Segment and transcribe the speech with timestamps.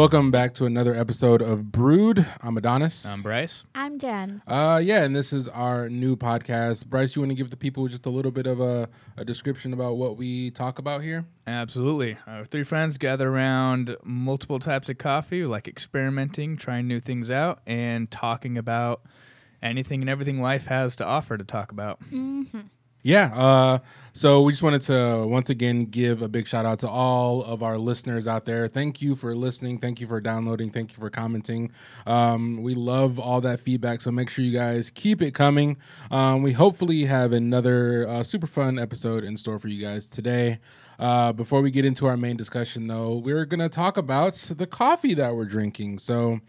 [0.00, 2.26] Welcome back to another episode of Brood.
[2.40, 3.04] I'm Adonis.
[3.04, 3.64] I'm Bryce.
[3.74, 4.40] I'm Jen.
[4.46, 6.86] Uh, yeah, and this is our new podcast.
[6.86, 9.74] Bryce, you want to give the people just a little bit of a, a description
[9.74, 11.26] about what we talk about here?
[11.46, 12.16] Absolutely.
[12.26, 17.60] Our three friends gather around multiple types of coffee, like experimenting, trying new things out,
[17.66, 19.02] and talking about
[19.62, 22.00] anything and everything life has to offer to talk about.
[23.02, 23.32] Yeah.
[23.34, 23.78] Uh,
[24.12, 27.62] so we just wanted to once again give a big shout out to all of
[27.62, 28.68] our listeners out there.
[28.68, 29.78] Thank you for listening.
[29.78, 30.70] Thank you for downloading.
[30.70, 31.72] Thank you for commenting.
[32.06, 34.02] Um, we love all that feedback.
[34.02, 35.78] So make sure you guys keep it coming.
[36.10, 40.58] Um, we hopefully have another uh, super fun episode in store for you guys today.
[40.98, 44.66] Uh, before we get into our main discussion, though, we're going to talk about the
[44.66, 45.98] coffee that we're drinking.
[45.98, 46.40] So,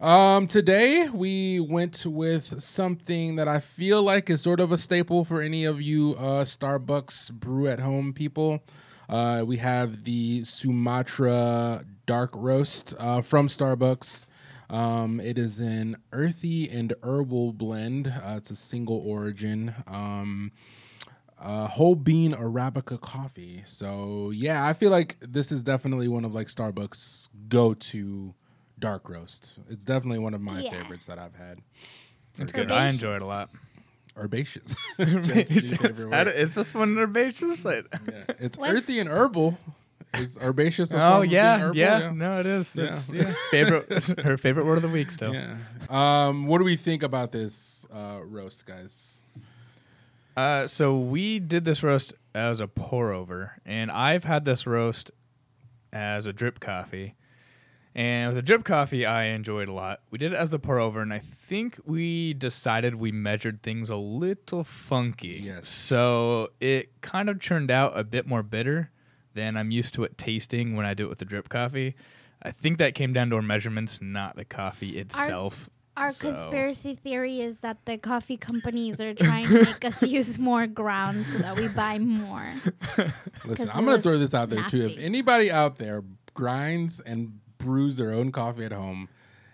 [0.00, 5.24] um, today we went with something that I feel like is sort of a staple
[5.24, 8.60] for any of you uh, Starbucks brew at home people.
[9.08, 14.26] Uh, we have the Sumatra Dark Roast uh, from Starbucks.
[14.70, 18.08] Um, it is an earthy and herbal blend.
[18.08, 19.74] Uh, it's a single origin.
[19.86, 20.52] Um,
[21.40, 23.62] uh, whole bean arabica coffee.
[23.64, 28.34] So yeah, I feel like this is definitely one of like Starbucks go to
[28.78, 29.58] dark roast.
[29.68, 30.70] It's definitely one of my Yeah.
[30.70, 31.58] favorites that I've had.
[32.38, 32.70] It's good.
[32.70, 33.50] I enjoy it a lot.
[34.16, 34.74] Herbaceous.
[34.98, 36.28] Jen's new favorite word.
[36.28, 37.64] Is this one herbaceous?
[37.64, 39.58] Like- Yeah, It's Let's- earthy and herbal.
[40.14, 40.90] Is herbaceous?
[40.90, 41.76] a form Oh of being yeah, herbal?
[41.76, 42.74] yeah, No, it is.
[42.74, 42.84] Yeah.
[42.84, 43.34] It's yeah.
[43.50, 44.04] favorite.
[44.20, 45.34] her favorite word of the week still.
[45.34, 45.56] Yeah.
[45.90, 49.22] Um, what do we think about this uh, roast, guys?
[50.36, 55.10] Uh, so we did this roast as a pour over, and I've had this roast
[55.92, 57.14] as a drip coffee.
[57.94, 60.00] And with the drip coffee, I enjoyed a lot.
[60.10, 63.90] We did it as a pour over, and I think we decided we measured things
[63.90, 65.40] a little funky.
[65.44, 65.68] Yes.
[65.68, 68.90] So it kind of turned out a bit more bitter
[69.34, 71.94] than I'm used to it tasting when I do it with the drip coffee.
[72.42, 75.68] I think that came down to our measurements, not the coffee itself.
[75.96, 80.38] Our So- conspiracy theory is that the coffee companies are trying to make us use
[80.38, 82.52] more ground so that we buy more.
[83.44, 84.82] Listen, I'm going to throw this out there too.
[84.82, 86.04] If anybody out there
[86.34, 89.08] grinds and brews their own coffee at home,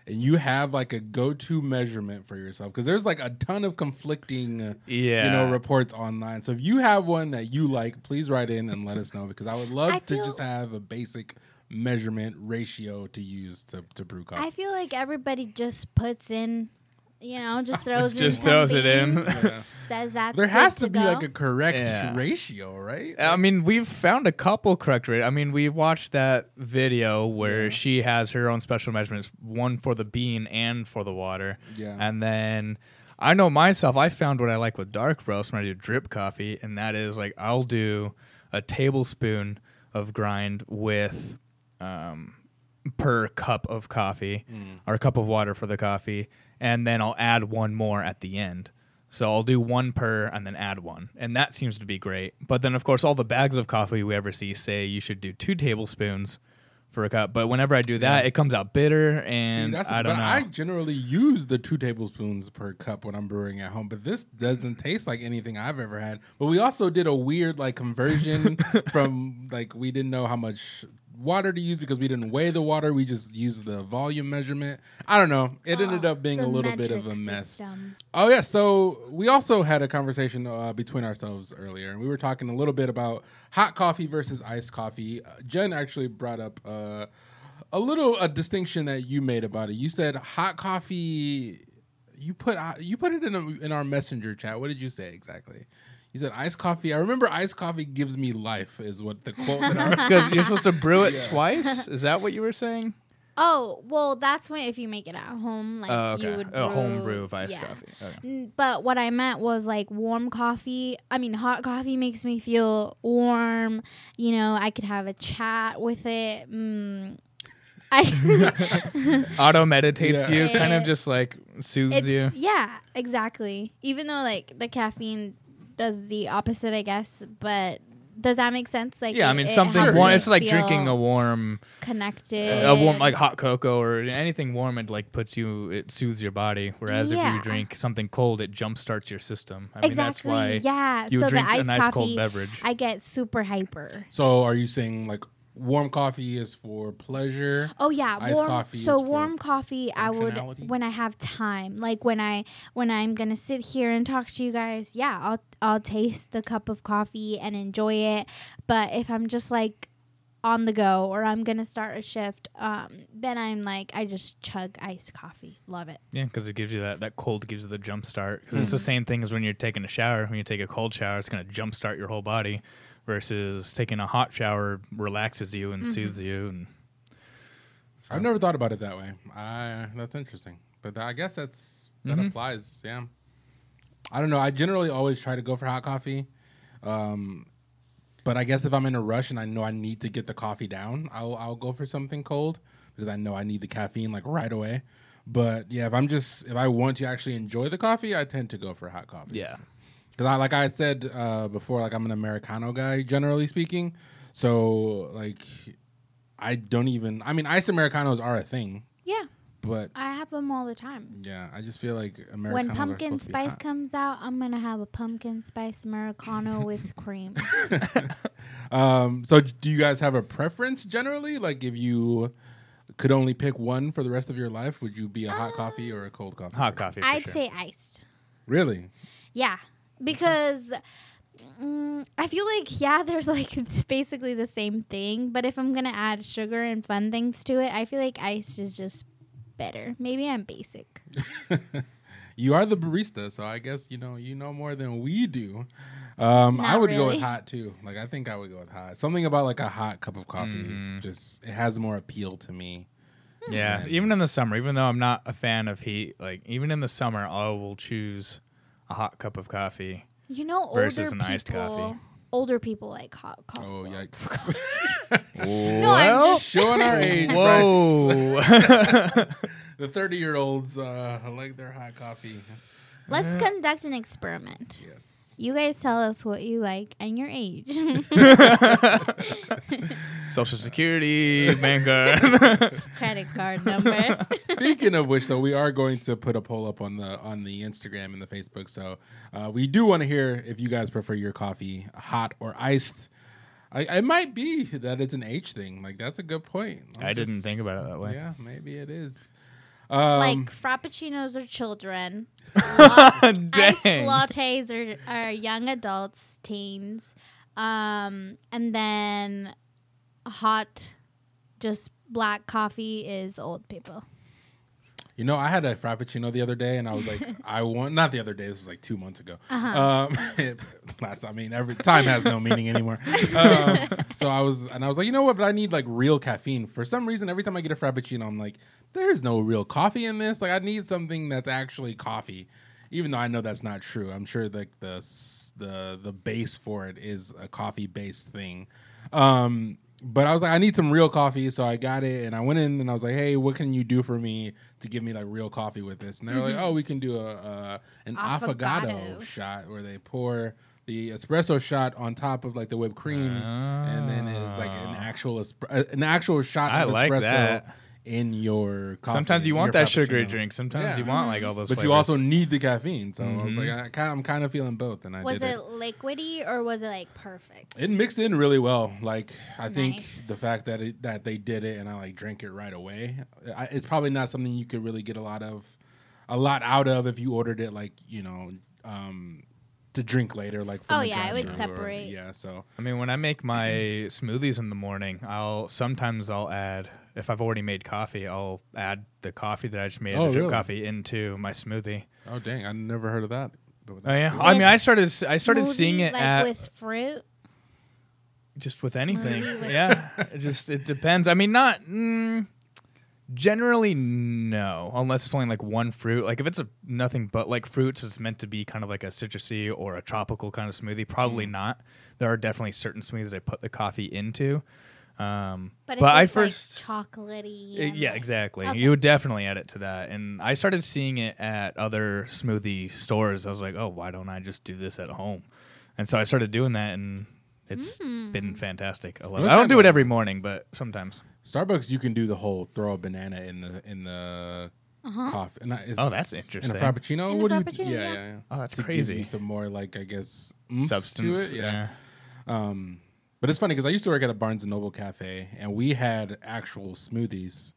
[0.07, 3.77] and you have like a go-to measurement for yourself, because there's like a ton of
[3.77, 5.25] conflicting, uh, Yeah.
[5.27, 6.43] you know, reports online.
[6.43, 9.27] So if you have one that you like, please write in and let us know
[9.27, 11.37] because I would love I to feel- just have a basic
[11.71, 14.43] measurement ratio to use to, to brew coffee.
[14.47, 16.69] I feel like everybody just puts in,
[17.25, 19.17] you know, just throws in Just 10 throws it in.
[19.17, 19.63] Yeah.
[19.89, 21.05] Says that's There has good to be go.
[21.05, 22.15] like a correct Yeah.
[22.17, 23.15] ratio, right?
[23.19, 25.23] I mean, we've found a couple correct rate.
[25.23, 27.69] I mean, we watched that video where Yeah.
[27.71, 31.59] she has her own special measurements, one for the bean and for the water.
[31.77, 31.97] Yeah.
[32.01, 32.79] And then
[33.19, 36.09] I know myself, I found what I like with dark roast when I do drip
[36.09, 38.15] coffee, and that is like I'll do
[38.55, 39.59] a tablespoon
[39.93, 41.39] of grind with
[41.81, 42.35] um,
[42.97, 44.45] per cup of coffee
[44.87, 46.29] or a cup of water for the coffee,
[46.61, 48.71] and then I'll add one more at the end.
[49.11, 51.11] So I'll do one per and then add one.
[51.17, 52.35] And that seems to be great.
[52.45, 55.21] But then, of course, all the bags of coffee we ever see say you should
[55.21, 56.41] do two tablespoons
[56.91, 57.33] for a cup.
[57.33, 58.27] But whenever I do that, Yeah.
[58.29, 60.25] it comes out bitter and See, that's I don't but know.
[60.29, 64.25] I generally use the two tablespoons per cup when I'm brewing at home, but this
[64.25, 66.19] doesn't taste like anything I've ever had.
[66.39, 68.57] But we also did a weird like conversion
[68.93, 70.85] from like we didn't know how much
[71.19, 72.93] water to use because we didn't weigh the water.
[72.93, 74.81] We just used the volume measurement.
[75.07, 75.57] I don't know.
[75.65, 77.49] It ended Oh, up being a little bit of a mess.
[77.51, 77.97] system.
[78.13, 82.17] Oh yeah, so we also had a conversation uh, between ourselves earlier, and we were
[82.17, 85.25] talking a little bit about hot coffee versus iced coffee.
[85.25, 87.07] Uh, Jen actually brought up uh,
[87.73, 89.75] a little a distinction that you made about it.
[89.75, 91.61] You said hot coffee.
[92.19, 94.59] You put uh, you put it in a, in our messenger chat.
[94.61, 95.67] What did you say exactly?
[96.15, 96.95] You said iced coffee.
[96.95, 99.61] I remember iced coffee gives me life is what the quote.
[99.61, 101.27] That I Because you're supposed to brew it Yeah.
[101.27, 101.89] twice?
[101.89, 102.95] Is that what you were saying?
[103.37, 106.31] Oh, well, that's when if you make it at home, like oh, okay.
[106.31, 107.67] you would brew, a home brew of iced yeah.
[107.67, 107.87] coffee.
[108.01, 108.49] Okay.
[108.57, 110.97] But what I meant was like warm coffee.
[111.11, 113.83] I mean, hot coffee makes me feel warm.
[114.17, 116.49] You know, I could have a chat with it.
[116.49, 117.19] Mm.
[117.91, 120.49] I Auto meditates Yeah.
[120.53, 122.31] you, kind of just like soothes you.
[122.35, 123.73] yeah, exactly.
[123.83, 125.35] Even though like the caffeine
[125.77, 127.23] does the opposite, I guess.
[127.41, 127.81] But
[128.21, 129.03] does that make sense?
[129.03, 130.13] Like, Yeah, I mean it something warm.
[130.13, 132.65] It's like drinking a warm, connected.
[132.65, 134.79] a warm like hot cocoa or anything warm.
[134.79, 136.73] It like puts you, it soothes your body.
[136.79, 139.71] Whereas if you drink something cold, it jumpstarts your system.
[139.75, 140.05] I mean exactly.
[140.05, 141.09] that's why yeah.
[141.11, 142.61] you so drink the a iced nice coffee, cold beverage.
[142.63, 144.07] I get super hyper.
[144.11, 145.25] so are you saying like
[145.55, 147.71] warm coffee is for pleasure?
[147.79, 148.47] Oh yeah, Iced warm.
[148.49, 152.45] coffee so is for warm coffee, I would when I have time, like when I
[152.73, 154.95] when I'm gonna sit here and talk to you guys.
[154.97, 158.27] Yeah, I'll I'll taste the cup of coffee and enjoy it.
[158.67, 159.89] But if I'm just like
[160.43, 164.41] on the go or I'm gonna start a shift, um, then I'm like I just
[164.43, 165.59] chug iced coffee.
[165.67, 165.99] Love it.
[166.13, 168.45] Yeah, because it gives you that that cold gives you the jump start.
[168.47, 170.27] 'Cause it's the same thing as when you're taking a shower.
[170.27, 172.61] When you take a cold shower, it's gonna jump start your whole body,
[173.07, 176.49] versus taking a hot shower relaxes you and soothes you.
[176.49, 176.67] And
[178.11, 179.13] I've never thought about it that way.
[179.35, 182.29] I that's interesting, but I guess that's that Mhm.
[182.29, 182.81] applies.
[182.85, 183.05] Yeah.
[184.13, 184.39] I don't know.
[184.39, 186.27] I generally always try to go for hot coffee,
[186.83, 187.47] um,
[188.23, 190.27] but I guess if I'm in a rush and I know I need to get
[190.27, 192.61] the coffee down, I'll I'll go for something cold
[192.95, 194.83] because I know I need the caffeine like right away.
[195.27, 198.51] But yeah, if I'm just if I want to actually enjoy the coffee, I tend
[198.51, 199.39] to go for hot coffee.
[199.39, 199.57] Yeah.
[200.17, 203.95] Because I like I said uh, before, like I'm an Americano guy generally speaking.
[204.33, 205.43] So like
[206.39, 207.23] I don't even.
[207.25, 209.23] I mean, ice Americanos are a thing, Yeah,
[209.61, 211.23] but I have them all the time.
[211.23, 213.59] yeah, I just feel like Americanos when are pumpkin to be spice hot.
[213.61, 217.35] comes out, I'm gonna have a pumpkin spice americano with cream.
[218.71, 221.39] Um, so do you guys have a preference generally?
[221.39, 222.33] Like, if you
[222.97, 225.53] could only pick one for the rest of your life, would you be a hot
[225.55, 226.57] coffee or a cold coffee?
[226.57, 226.87] hot person?
[226.87, 227.01] coffee.
[227.03, 227.33] For I'd sure.
[227.33, 228.05] say iced.
[228.47, 228.91] Really?
[229.33, 229.59] Yeah,
[230.03, 230.73] because
[231.61, 235.31] mm, I feel like yeah, there's like it's basically the same thing.
[235.31, 238.59] But if I'm gonna add sugar and fun things to it, I feel like iced
[238.59, 239.05] is just
[239.57, 239.95] better.
[239.99, 241.03] Maybe I'm basic.
[242.37, 245.67] You are the barista, so I guess you know you know more than we do.
[246.19, 247.75] Um, I Not would go with hot too.
[247.85, 248.97] Like I think I would go with hot.
[248.97, 251.01] Something about like a hot cup of coffee Mhm.
[251.01, 252.89] just it has more appeal to me.
[253.51, 256.71] Yeah, even in the summer, even though I'm not a fan of heat, like even
[256.71, 258.41] in the summer, I will choose
[258.91, 260.05] a hot cup of coffee.
[260.29, 261.35] You know, older Versus an people.
[261.35, 261.99] iced coffee.
[262.33, 263.67] Older people like hot coffee.
[263.67, 263.93] Oh well.
[263.93, 264.61] yikes!
[265.37, 267.33] No, I'm Well, just Showing our age.
[267.33, 268.41] Whoa.
[269.79, 272.41] the thirty-year-olds uh, like their hot coffee.
[273.09, 274.83] Let's conduct an experiment.
[274.89, 275.24] Yes.
[275.37, 277.67] You guys tell us what you like and your age.
[280.27, 282.21] Social Security, bank card.
[282.97, 284.27] Credit card number.
[284.37, 287.45] Speaking of which, though, we are going to put a poll up on the on
[287.45, 288.69] the Instagram and the Facebook.
[288.69, 288.99] So
[289.33, 293.09] uh, we do want to hear if you guys prefer your coffee hot or iced.
[293.73, 295.83] I, it might be that it's an age thing.
[295.83, 296.83] Like that's a good point.
[296.99, 298.15] I'm I didn't think about it that way.
[298.15, 299.29] Yeah, maybe it is.
[299.91, 302.27] Um, like frappuccinos are children.
[302.57, 307.15] Iced lattes are, are young adults, teens.
[307.57, 309.55] Um, and then
[310.27, 310.93] hot,
[311.61, 314.05] just black coffee is old people.
[315.17, 317.95] You know, I had a frappuccino the other day, and I was like, I want
[317.95, 318.49] not the other day.
[318.49, 319.37] This was like two months ago.
[319.49, 320.09] Uh-huh.
[320.11, 320.57] Um,
[321.01, 322.99] last, I mean, every time has no meaning anymore.
[323.37, 323.79] Um,
[324.13, 325.37] so I was, and I was like, you know what?
[325.37, 326.67] But I need like real caffeine.
[326.67, 328.57] For some reason, every time I get a frappuccino, I'm like,
[328.93, 330.43] there's no real coffee in this.
[330.43, 332.49] Like, I need something that's actually coffee.
[332.91, 335.05] Even though I know that's not true, I'm sure like the
[335.57, 338.67] the the base for it is a coffee based thing.
[339.13, 342.37] Um, but I was like, I need some real coffee, so I got it, and
[342.37, 344.89] I went in and I was like, Hey, what can you do for me to
[344.89, 346.21] give me like real coffee with this?
[346.21, 349.21] And they were like, Oh, we can do a, a an affogato.
[349.23, 350.55] Shot where they pour
[350.87, 354.89] the espresso shot on top of like the whipped cream, and then it's like an
[354.97, 355.01] Ah.
[355.01, 355.41] actual
[355.71, 357.77] uh, an actual shot I of like espresso that.
[358.05, 359.17] In your coffee.
[359.17, 360.53] Sometimes you want that sugary drink.
[360.53, 360.97] Sometimes Yeah.
[360.99, 361.71] you want like all those.
[361.75, 363.85] But you also need the caffeine, so I was like, Mhm.
[363.85, 366.83] I kind I'm kind of feeling both, and I Was did it liquidy or was
[366.83, 367.81] it like perfect?
[367.81, 368.93] it mixed in really well.
[369.01, 372.43] Like I think the fact that it, that they did it and I like drank
[372.43, 373.17] it right away.
[373.57, 375.67] I, it's probably not something you could really get a lot of,
[376.29, 378.53] a lot out of if you ordered it like you know
[378.85, 379.45] um,
[379.95, 380.63] to drink later.
[380.63, 382.09] Like from Oh, yeah, it would drive-thru or- separate.
[382.09, 383.69] yeah, so I mean, when I make my
[384.11, 389.05] smoothies in the morning, I'll sometimes I'll add if I've already made coffee, I'll add
[389.23, 390.51] the coffee that I just made, Oh, the drip really?
[390.53, 392.05] coffee, into my smoothie.
[392.29, 393.53] oh dang, I never heard of that.
[393.89, 397.23] Oh yeah, that's I mean, I started I started seeing it like at with fruit.
[398.59, 399.43] just with anything.
[399.43, 401.29] With- yeah, it just it depends.
[401.29, 402.47] I mean, not mm,
[403.33, 406.25] generally no, unless it's only like one fruit.
[406.25, 409.05] Like if it's a nothing but like fruits, it's meant to be kind of like
[409.05, 411.07] a citrusy or a tropical kind of smoothie.
[411.07, 411.81] Probably not.
[412.19, 414.63] There are definitely certain smoothies I put the coffee into.
[415.19, 417.79] Um, But, but I first like chocolatey.
[417.79, 418.67] Uh, and, yeah, exactly.
[418.67, 418.79] Okay.
[418.79, 420.11] You would definitely add it to that.
[420.11, 423.47] And I started seeing it at other smoothie stores.
[423.47, 425.45] I was like, oh, why don't I just do this at home?
[425.97, 427.27] And so I started doing that, and
[427.69, 428.33] it's Mm.
[428.33, 429.21] been fantastic.
[429.23, 429.49] I love it.
[429.49, 431.23] I don't do it every morning, but sometimes.
[431.47, 434.71] Starbucks, you can do the whole throw a banana in the in the
[435.05, 435.31] Uh-huh.
[435.31, 435.61] coffee.
[435.61, 436.75] And that is- Oh, that's In interesting.
[436.75, 437.61] a frappuccino, In a what do you?
[437.61, 438.13] frappuccino, yeah, yeah.
[438.15, 438.37] yeah, yeah.
[438.51, 439.17] Oh, that's to give crazy.
[439.19, 441.51] you some more like I guess oomph Substance.
[441.51, 441.61] To it.
[441.61, 441.89] yeah.
[442.49, 443.01] Um,
[443.41, 445.75] but it's funny because I used to work at a Barnes and Noble cafe, and
[445.75, 447.73] we had actual smoothies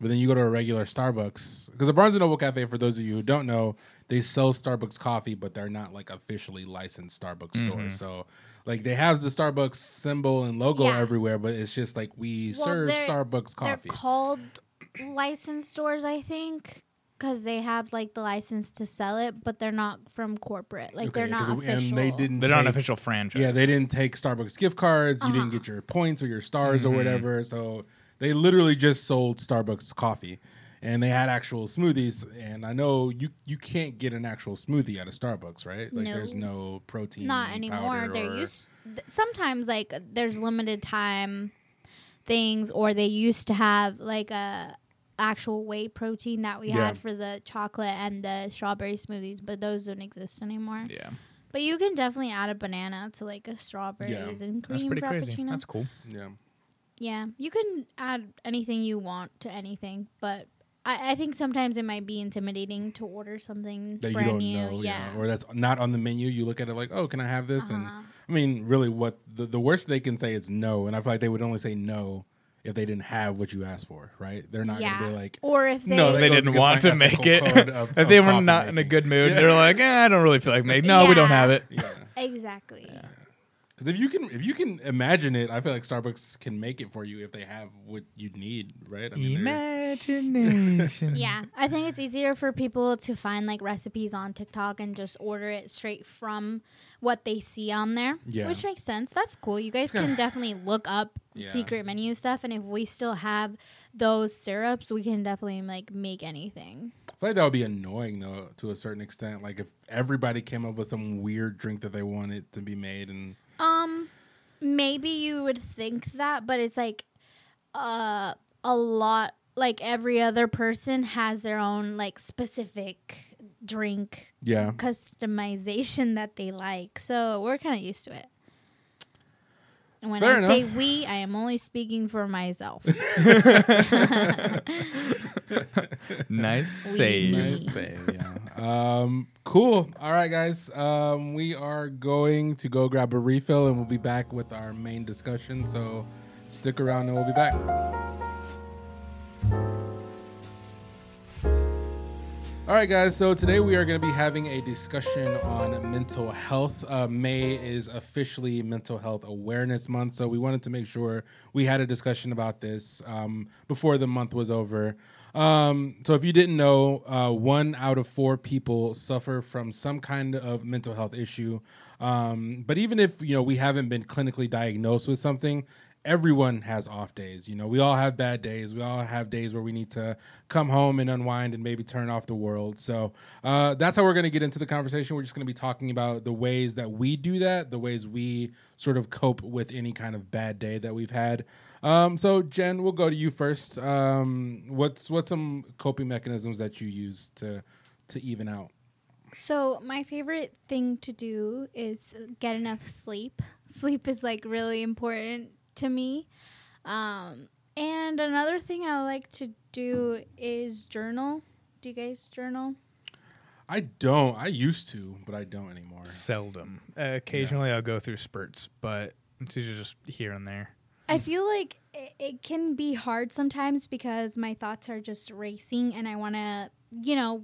[0.00, 2.76] But then you go to a regular Starbucks because the Barnes and Noble Cafe, for
[2.76, 3.76] those of you who don't know,
[4.08, 7.76] they sell Starbucks coffee, but they're not like officially licensed Starbucks store.
[7.76, 7.90] Mm-hmm.
[7.90, 8.26] So
[8.66, 10.98] like they have the Starbucks symbol and logo Yeah.
[10.98, 13.88] everywhere, but it's just like we Well, serve they're- Starbucks They're coffee.
[13.90, 14.40] called
[15.00, 16.82] licensed stores, I think,
[17.22, 20.92] because they have like the license to sell it, but they're not from corporate.
[20.92, 21.88] Like they're Okay, not 'cause- official.
[21.88, 22.40] and they didn't.
[22.40, 23.40] They're not an take- official franchise.
[23.40, 25.22] Yeah, they didn't take Starbucks gift cards.
[25.22, 25.58] You didn't Uh-huh.
[25.58, 26.92] get your points or your stars Mm-hmm.
[26.92, 27.44] or whatever.
[27.44, 27.84] So
[28.18, 30.40] they literally just sold Starbucks coffee,
[30.82, 32.26] and they had actual smoothies.
[32.42, 35.92] And I know you you can't get an actual smoothie at a Starbucks, right?
[35.92, 36.14] Like No.
[36.14, 37.28] there's no protein.
[37.28, 38.00] not anymore.
[38.00, 41.52] powder They're or- used th- sometimes like there's limited time
[42.24, 44.76] things, or they used to have like a
[45.22, 46.86] actual whey protein that we Yeah.
[46.86, 50.84] had for the chocolate and the strawberry smoothies, but those don't exist anymore.
[50.90, 51.10] Yeah,
[51.52, 55.00] But you can definitely add a banana to like a strawberries and cream that's pretty
[55.02, 55.44] crazy.
[55.44, 55.86] That's cool.
[56.08, 56.28] Yeah.
[56.98, 60.46] Yeah, you can add anything you want to anything, but
[60.84, 64.38] I, I think sometimes it might be intimidating to order something That you brand don't
[64.38, 64.56] new.
[64.56, 65.16] know, yeah.
[65.16, 66.28] or that's not on the menu.
[66.28, 67.70] You look at it like, oh, can I have this?
[67.70, 68.02] And Uh-huh.
[68.28, 71.12] I mean, really, what the, the worst they can say is no, and I feel
[71.12, 72.24] like they would only say no
[72.64, 74.44] if they didn't have what you asked for, right?
[74.50, 74.98] They're not yeah.
[75.00, 77.42] gonna be like, or if they, No, They That goes didn't want to make it.
[77.70, 79.40] of- if they were coffee not in a good mood, Yeah.
[79.40, 80.86] they're like, eh, I don't really feel like making.
[80.88, 81.64] No, we don't have it.
[81.70, 81.82] yeah.
[82.16, 82.88] exactly.
[83.82, 86.80] Because if you can, if you can imagine it, I feel like Starbucks can make
[86.80, 89.12] it for you if they have what you need, right?
[89.12, 91.14] I mean, Imagination.
[91.16, 95.16] Yeah, I think it's easier for people to find like recipes on TikTok and just
[95.20, 96.62] order it straight from
[97.00, 98.18] what they see on there.
[98.26, 98.46] Yeah.
[98.48, 99.12] Which makes sense.
[99.12, 99.58] That's cool.
[99.60, 101.48] You guys can definitely look up Yeah.
[101.50, 103.56] secret menu stuff and if we still have
[103.94, 106.92] those syrups, we can definitely like make anything.
[107.08, 109.42] I feel like that would be annoying though, to a certain extent.
[109.42, 113.10] Like if everybody came up with some weird drink that they wanted to be made,
[113.10, 114.08] and Um
[114.60, 117.04] maybe you would think that, but it's like
[117.74, 123.18] uh a lot like every other person has their own like specific
[123.64, 126.98] drink yeah, customization that they like.
[126.98, 128.26] So we're kind of used to it.
[130.00, 132.82] And when Fair I say we, I am only speaking for myself.
[136.28, 137.30] Nice We save.
[137.30, 138.31] need- Nice save, yeah.
[138.56, 139.90] Um, cool.
[140.00, 140.70] All right, guys.
[140.74, 144.72] Um, we are going to go grab a refill, and we'll be back with our
[144.72, 145.66] main discussion.
[145.66, 146.06] So
[146.48, 147.54] stick around, and we'll be back.
[152.68, 153.16] All right, guys.
[153.16, 156.84] So today we are going to be having a discussion on mental health.
[156.88, 161.64] Uh, May is officially Mental Health Awareness Month, so we wanted to make sure we
[161.64, 164.96] had a discussion about this um, before the month was over.
[165.34, 169.98] Um, so if you didn't know, uh, one out of four people suffer from some
[169.98, 171.58] kind of mental health issue.
[172.00, 175.64] Um, but even if you know we haven't been clinically diagnosed with something,
[176.04, 177.48] everyone has off days.
[177.48, 178.74] You know, we all have bad days.
[178.74, 180.16] We all have days where we need to
[180.48, 182.78] come home and unwind and maybe turn off the world.
[182.78, 183.12] So
[183.44, 185.16] uh, that's how we're going to get into the conversation.
[185.16, 188.06] We're just going to be talking about the ways that we do that, the ways
[188.06, 191.44] we sort of cope with any kind of bad day that we've had.
[191.82, 193.78] Um, so Jen, we'll go to you first.
[193.78, 197.62] Um, what's what's some coping mechanisms that you use to
[198.08, 198.70] to even out?
[199.34, 203.40] so my favorite thing to do is get enough sleep.
[203.66, 206.28] Sleep is like really important to me.
[206.84, 211.42] Um, and another thing I like to do is journal.
[211.80, 212.74] Do you guys journal?
[213.68, 214.36] I don't.
[214.36, 216.04] I used to, but I don't anymore.
[216.04, 216.80] Seldom.
[216.96, 220.70] Uh, occasionally, I'll go through spurts, but it's usually just here and there.
[221.08, 225.94] I feel like it, it can be hard sometimes because my thoughts are just racing
[225.94, 226.70] and I want to,
[227.00, 227.42] you know,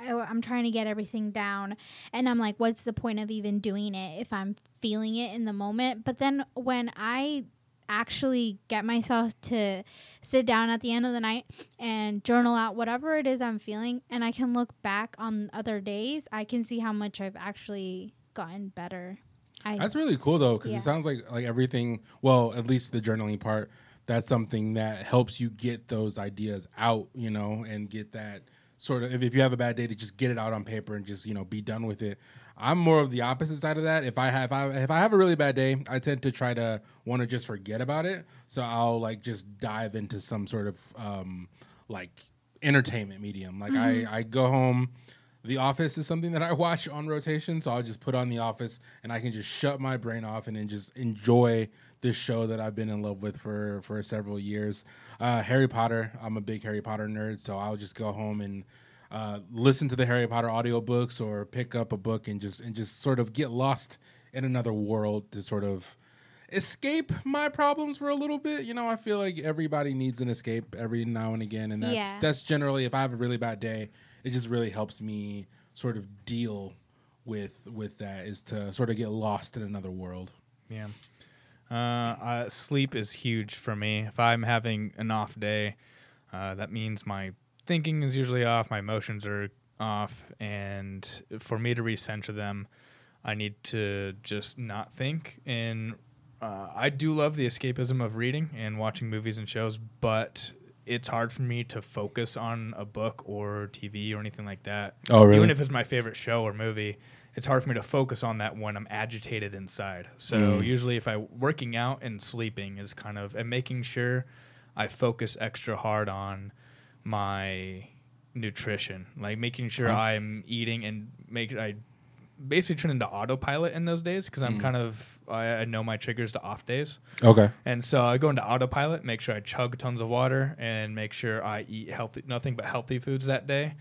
[0.00, 1.76] I, I'm trying to get everything down.
[2.12, 5.44] And I'm like, what's the point of even doing it if I'm feeling it in
[5.44, 6.04] the moment?
[6.04, 7.44] But then when I
[7.88, 9.82] actually get myself to
[10.22, 11.44] sit down at the end of the night
[11.78, 15.80] and journal out whatever it is I'm feeling, and I can look back on other
[15.80, 19.18] days, I can see how much I've actually gotten better.
[19.64, 20.78] I, That's really cool though, because Yeah.
[20.78, 22.00] it sounds like like everything.
[22.22, 23.70] Well, at least the journaling part.
[24.06, 28.42] That's something that helps you get those ideas out, you know, and get that
[28.80, 29.14] sort of.
[29.14, 31.04] If, if you have a bad day, to just get it out on paper and
[31.04, 32.18] just you know be done with it.
[32.56, 34.04] I'm more of the opposite side of that.
[34.04, 36.32] If I have if I, if I have a really bad day, I tend to
[36.32, 38.26] try to want to just forget about it.
[38.48, 41.48] So I'll like just dive into some sort of um,
[41.88, 42.10] like
[42.62, 43.60] entertainment medium.
[43.60, 44.90] Like I I go home.
[45.44, 48.38] The Office is something that I watch on rotation, so I'll just put on The
[48.38, 51.68] Office and I can just shut my brain off and then just enjoy
[52.02, 54.84] this show that I've been in love with for for several years.
[55.18, 58.64] Uh, Harry Potter, I'm a big Harry Potter nerd, so I'll just go home and
[59.10, 62.74] uh, listen to the Harry Potter audiobooks or pick up a book and just and
[62.74, 63.98] just sort of get lost
[64.32, 65.96] in another world to sort of
[66.52, 68.64] escape my problems for a little bit.
[68.64, 71.94] You know, I feel like everybody needs an escape every now and again, and that's
[71.94, 72.18] Yeah.
[72.20, 73.90] that's generally if I have a really bad day,
[74.24, 76.74] it just really helps me sort of deal
[77.24, 80.30] with with that is to sort of get lost in another world.
[80.68, 80.88] Yeah.
[81.70, 84.00] Uh, uh, sleep is huge for me.
[84.00, 85.76] If I'm having an off day,
[86.32, 87.32] uh, that means my
[87.64, 92.66] thinking is usually off, my emotions are off, and for me to recenter them,
[93.24, 95.40] I need to just not think.
[95.46, 95.94] And
[96.42, 100.52] uh, I do love the escapism of reading and watching movies and shows, but
[100.90, 104.96] it's hard for me to focus on a book or TV or anything like that.
[105.08, 105.36] Oh, really?
[105.38, 106.98] Even if it's my favorite show or movie,
[107.36, 110.08] it's hard for me to focus on that when I'm agitated inside.
[110.18, 110.66] So Mm.
[110.66, 114.26] usually, if I working out and sleeping is kind of and making sure
[114.76, 116.52] I focus extra hard on
[117.04, 117.88] my
[118.34, 119.96] nutrition, like making sure Huh.
[119.98, 121.76] I'm eating and make I
[122.48, 124.60] basically turn into autopilot in those days because I'm Mm.
[124.60, 126.98] kind of I, I know my triggers to off days.
[127.22, 127.50] Okay.
[127.64, 131.12] And so I go into autopilot, make sure I chug tons of water, and make
[131.12, 133.74] sure I eat healthy, nothing but healthy foods that day.